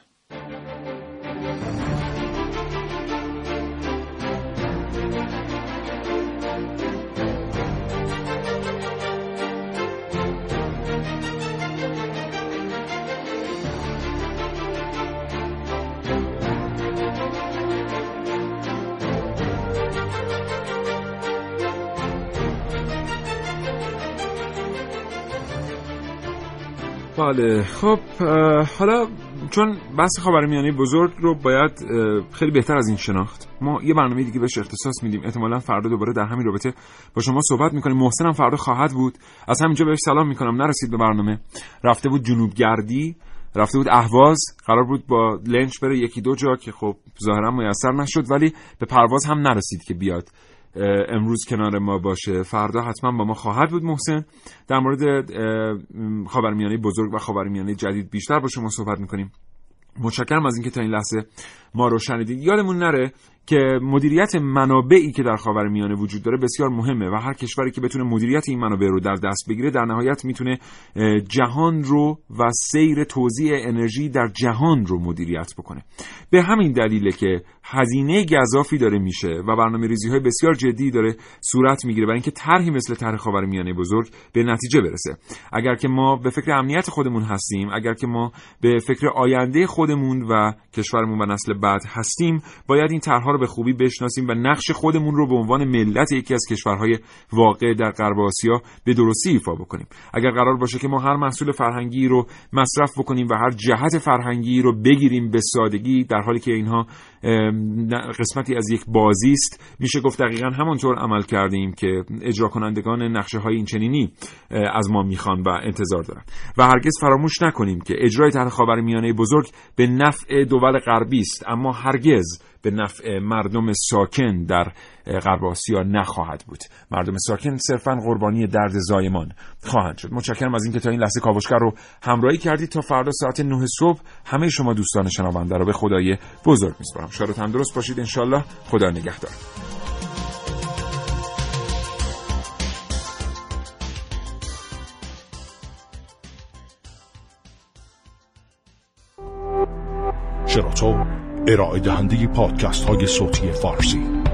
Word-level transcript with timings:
بله. 27.34 27.62
خب 27.62 27.98
حالا 28.78 29.06
چون 29.50 29.76
بحث 29.98 30.18
خاورمیانه 30.20 30.72
بزرگ 30.72 31.12
رو 31.18 31.34
باید 31.34 31.70
خیلی 32.32 32.50
بهتر 32.50 32.76
از 32.76 32.88
این 32.88 32.96
شناخت. 32.96 33.48
ما 33.60 33.82
یه 33.82 33.94
برنامه 33.94 34.22
دیگه 34.22 34.40
بهش 34.40 34.58
اختصاص 34.58 35.02
میدیم. 35.02 35.22
احتمالا 35.24 35.58
فردا 35.58 35.88
دوباره 35.88 36.12
در 36.12 36.24
همین 36.24 36.46
رابطه 36.46 36.74
با 37.14 37.22
شما 37.22 37.40
صحبت 37.48 37.72
می‌کنیم. 37.72 37.96
محسن 37.96 38.26
هم 38.26 38.32
فردا 38.32 38.56
خواهد 38.56 38.92
بود. 38.92 39.18
از 39.48 39.62
همینجا 39.62 39.84
بهش 39.84 39.98
سلام 40.04 40.28
می‌کنم. 40.28 40.62
نرسید 40.62 40.90
به 40.90 40.96
برنامه. 40.96 41.40
رفته 41.84 42.08
بود 42.08 42.24
جنوبگردی 42.24 43.16
رفته 43.56 43.78
بود 43.78 43.88
اهواز. 43.88 44.38
قرار 44.66 44.84
بود 44.84 45.06
با 45.06 45.38
لنچ 45.46 45.80
بره 45.82 45.98
یکی 45.98 46.20
دو 46.20 46.34
جا 46.34 46.56
که 46.56 46.72
خب 46.72 46.96
ظاهرا 47.24 47.50
میسر 47.50 47.92
نشد 47.92 48.30
ولی 48.30 48.52
به 48.78 48.86
پرواز 48.86 49.24
هم 49.24 49.38
نرسید 49.38 49.82
که 49.82 49.94
بیاد. 49.94 50.28
امروز 51.08 51.44
کنار 51.48 51.78
ما 51.78 51.98
باشه. 51.98 52.42
فردا 52.42 52.82
حتما 52.82 53.18
با 53.18 53.24
ما 53.24 53.34
خواهد 53.34 53.70
بود 53.70 53.82
محسن. 53.82 54.24
در 54.68 54.78
مورد 54.78 55.26
خاورمیانه 56.28 56.76
بزرگ 56.76 57.14
و 57.14 57.18
خاورمیانه 57.18 57.74
جدید 57.74 58.10
بیشتر 58.10 58.38
با 58.40 58.48
شما 58.48 58.68
صحبت 58.68 59.00
می‌کنیم. 59.00 59.32
متشکرم 60.00 60.46
از 60.46 60.54
اینکه 60.56 60.70
تا 60.70 60.80
این 60.80 60.90
لحظه 60.90 61.24
ما 61.74 61.88
رو 61.88 61.98
شنیدید. 61.98 62.38
یادمون 62.38 62.78
نره 62.78 63.12
که 63.46 63.78
مدیریت 63.82 64.34
منابعی 64.36 65.12
که 65.12 65.22
در 65.22 65.36
خاورمیانه 65.36 65.94
وجود 65.94 66.22
داره 66.22 66.38
بسیار 66.38 66.68
مهمه 66.68 67.10
و 67.10 67.14
هر 67.14 67.34
کشوری 67.34 67.70
که 67.70 67.80
بتونه 67.80 68.04
مدیریت 68.04 68.48
این 68.48 68.58
منابع 68.58 68.86
رو 68.86 69.00
در 69.00 69.14
دست 69.14 69.48
بگیره 69.48 69.70
در 69.70 69.84
نهایت 69.84 70.24
می‌تونه 70.24 70.58
جهان 71.28 71.82
رو 71.82 72.18
و 72.38 72.50
سیر 72.52 73.04
توزیع 73.04 73.68
انرژی 73.68 74.08
در 74.08 74.28
جهان 74.28 74.86
رو 74.86 75.00
مدیریت 75.00 75.52
بکنه. 75.58 75.84
به 76.30 76.42
همین 76.42 76.72
دلیله 76.72 77.12
که 77.12 77.42
هزینه 77.64 78.24
گذافی 78.24 78.78
داره 78.78 78.98
میشه 78.98 79.28
و 79.28 79.56
برنامه 79.56 79.86
ریزی 79.86 80.08
های 80.08 80.20
بسیار 80.20 80.54
جدی 80.54 80.90
داره 80.90 81.16
صورت 81.40 81.84
می‌گیره 81.84 82.06
برای 82.06 82.16
اینکه 82.16 82.30
طرحی 82.30 82.70
مثل 82.70 82.94
طرح 82.94 83.16
خاورمیانه 83.16 83.72
بزرگ 83.74 84.08
به 84.32 84.42
نتیجه 84.42 84.80
برسه. 84.80 85.16
اگر 85.52 85.74
که 85.74 85.88
ما 85.88 86.16
به 86.16 86.30
فکر 86.30 86.52
امنیت 86.52 86.90
خودمون 86.90 87.22
هستیم 87.22 87.68
اگر 87.72 87.94
که 87.94 88.06
ما 88.06 88.32
به 88.60 88.78
فکر 88.78 89.08
آینده 89.08 89.66
خودمون 89.66 90.22
و 90.22 90.52
کشورمون 90.72 91.20
و 91.20 91.32
نسل 91.32 91.54
بعد 91.54 91.82
هستیم 91.88 92.42
باید 92.66 92.90
این 92.90 93.00
طرحها 93.00 93.33
رو 93.34 93.40
به 93.40 93.46
خوبی 93.46 93.72
بشناسیم 93.72 94.28
و 94.28 94.34
نقش 94.34 94.70
خودمون 94.70 95.14
رو 95.14 95.28
به 95.28 95.34
عنوان 95.34 95.64
ملت 95.64 96.12
یکی 96.12 96.34
از 96.34 96.44
کشورهای 96.50 96.98
واقع 97.32 97.74
در 97.74 97.90
غرب 97.90 98.20
آسیا 98.20 98.62
به 98.84 98.94
درستی 98.94 99.30
ایفا 99.30 99.54
بکنیم. 99.54 99.86
اگر 100.14 100.30
قرار 100.30 100.56
باشه 100.56 100.78
که 100.78 100.88
ما 100.88 100.98
هر 100.98 101.16
محصول 101.16 101.52
فرهنگی 101.52 102.08
رو 102.08 102.26
مصرف 102.52 102.98
بکنیم 102.98 103.28
و 103.28 103.34
هر 103.34 103.50
جهت 103.50 103.98
فرهنگی 103.98 104.62
رو 104.62 104.82
بگیریم 104.82 105.30
به 105.30 105.40
سادگی 105.40 106.04
در 106.04 106.20
حالی 106.20 106.40
که 106.40 106.52
اینها 106.52 106.86
قسمتی 108.18 108.56
از 108.56 108.70
یک 108.70 108.84
بازی 108.88 109.32
است. 109.32 109.76
میشه 109.78 110.00
گفت 110.00 110.22
دقیقا 110.22 110.50
همانطور 110.50 110.98
عمل 110.98 111.22
کردیم 111.22 111.72
که 111.72 112.04
اجرا 112.22 112.48
کنندگان 112.48 113.02
نقشه 113.02 113.38
های 113.38 113.56
این 113.56 113.64
چنینی 113.64 114.12
از 114.50 114.90
ما 114.90 115.02
می‌خوان 115.02 115.42
و 115.42 115.48
انتظار 115.48 116.02
دارن. 116.02 116.22
و 116.58 116.66
هرگز 116.66 116.92
فراموش 117.00 117.42
نکنیم 117.42 117.80
که 117.80 117.94
اجرای 117.98 118.30
طرح 118.30 118.50
میانه 118.82 119.12
بزرگ 119.12 119.46
به 119.76 119.86
نفع 119.86 120.44
دول 120.44 120.78
غربی 120.78 121.20
است 121.20 121.44
اما 121.48 121.72
هرگز 121.72 122.42
به 122.62 122.70
نفع 122.70 123.18
مردم 123.18 123.72
ساکن 123.72 124.44
در 124.44 124.72
غرب 125.06 125.44
آسیا 125.44 125.82
نخواهد 125.82 126.44
بود. 126.46 126.58
مردم 126.90 127.14
ساکن 127.18 127.56
صرفا 127.56 127.94
قربانی 127.94 128.46
درد 128.46 128.72
زایمان 128.74 129.32
خواهند 129.62 129.98
شد. 129.98 130.12
متشکرم 130.12 130.54
از 130.54 130.64
اینکه 130.64 130.80
تا 130.80 130.90
این 130.90 131.00
لحظه 131.00 131.20
کاوشگر 131.20 131.58
رو 131.58 131.74
همراهی 132.02 132.38
کردید 132.38 132.68
تا 132.68 132.80
فردا 132.80 133.10
ساعت 133.12 133.40
9 133.40 133.66
صبح 133.78 134.00
همه 134.26 134.48
شما 134.48 134.74
دوستان 134.74 135.08
شنونده 135.08 135.56
رو 135.56 135.64
به 135.64 135.72
خدای 135.72 136.16
بزرگ 136.44 136.74
میسپارم. 136.78 137.10
شاد 137.10 137.30
و 137.30 137.32
تندرست 137.32 137.74
باشید. 137.74 138.00
انشالله 138.00 138.44
خدا 138.64 138.90
نگهدار. 138.90 139.30
شراطو 150.46 151.04
ارائه 151.48 151.80
دهنده 151.80 152.26
پادکست 152.26 152.84
های 152.84 153.06
صوتی 153.06 153.52
فارسی. 153.52 154.24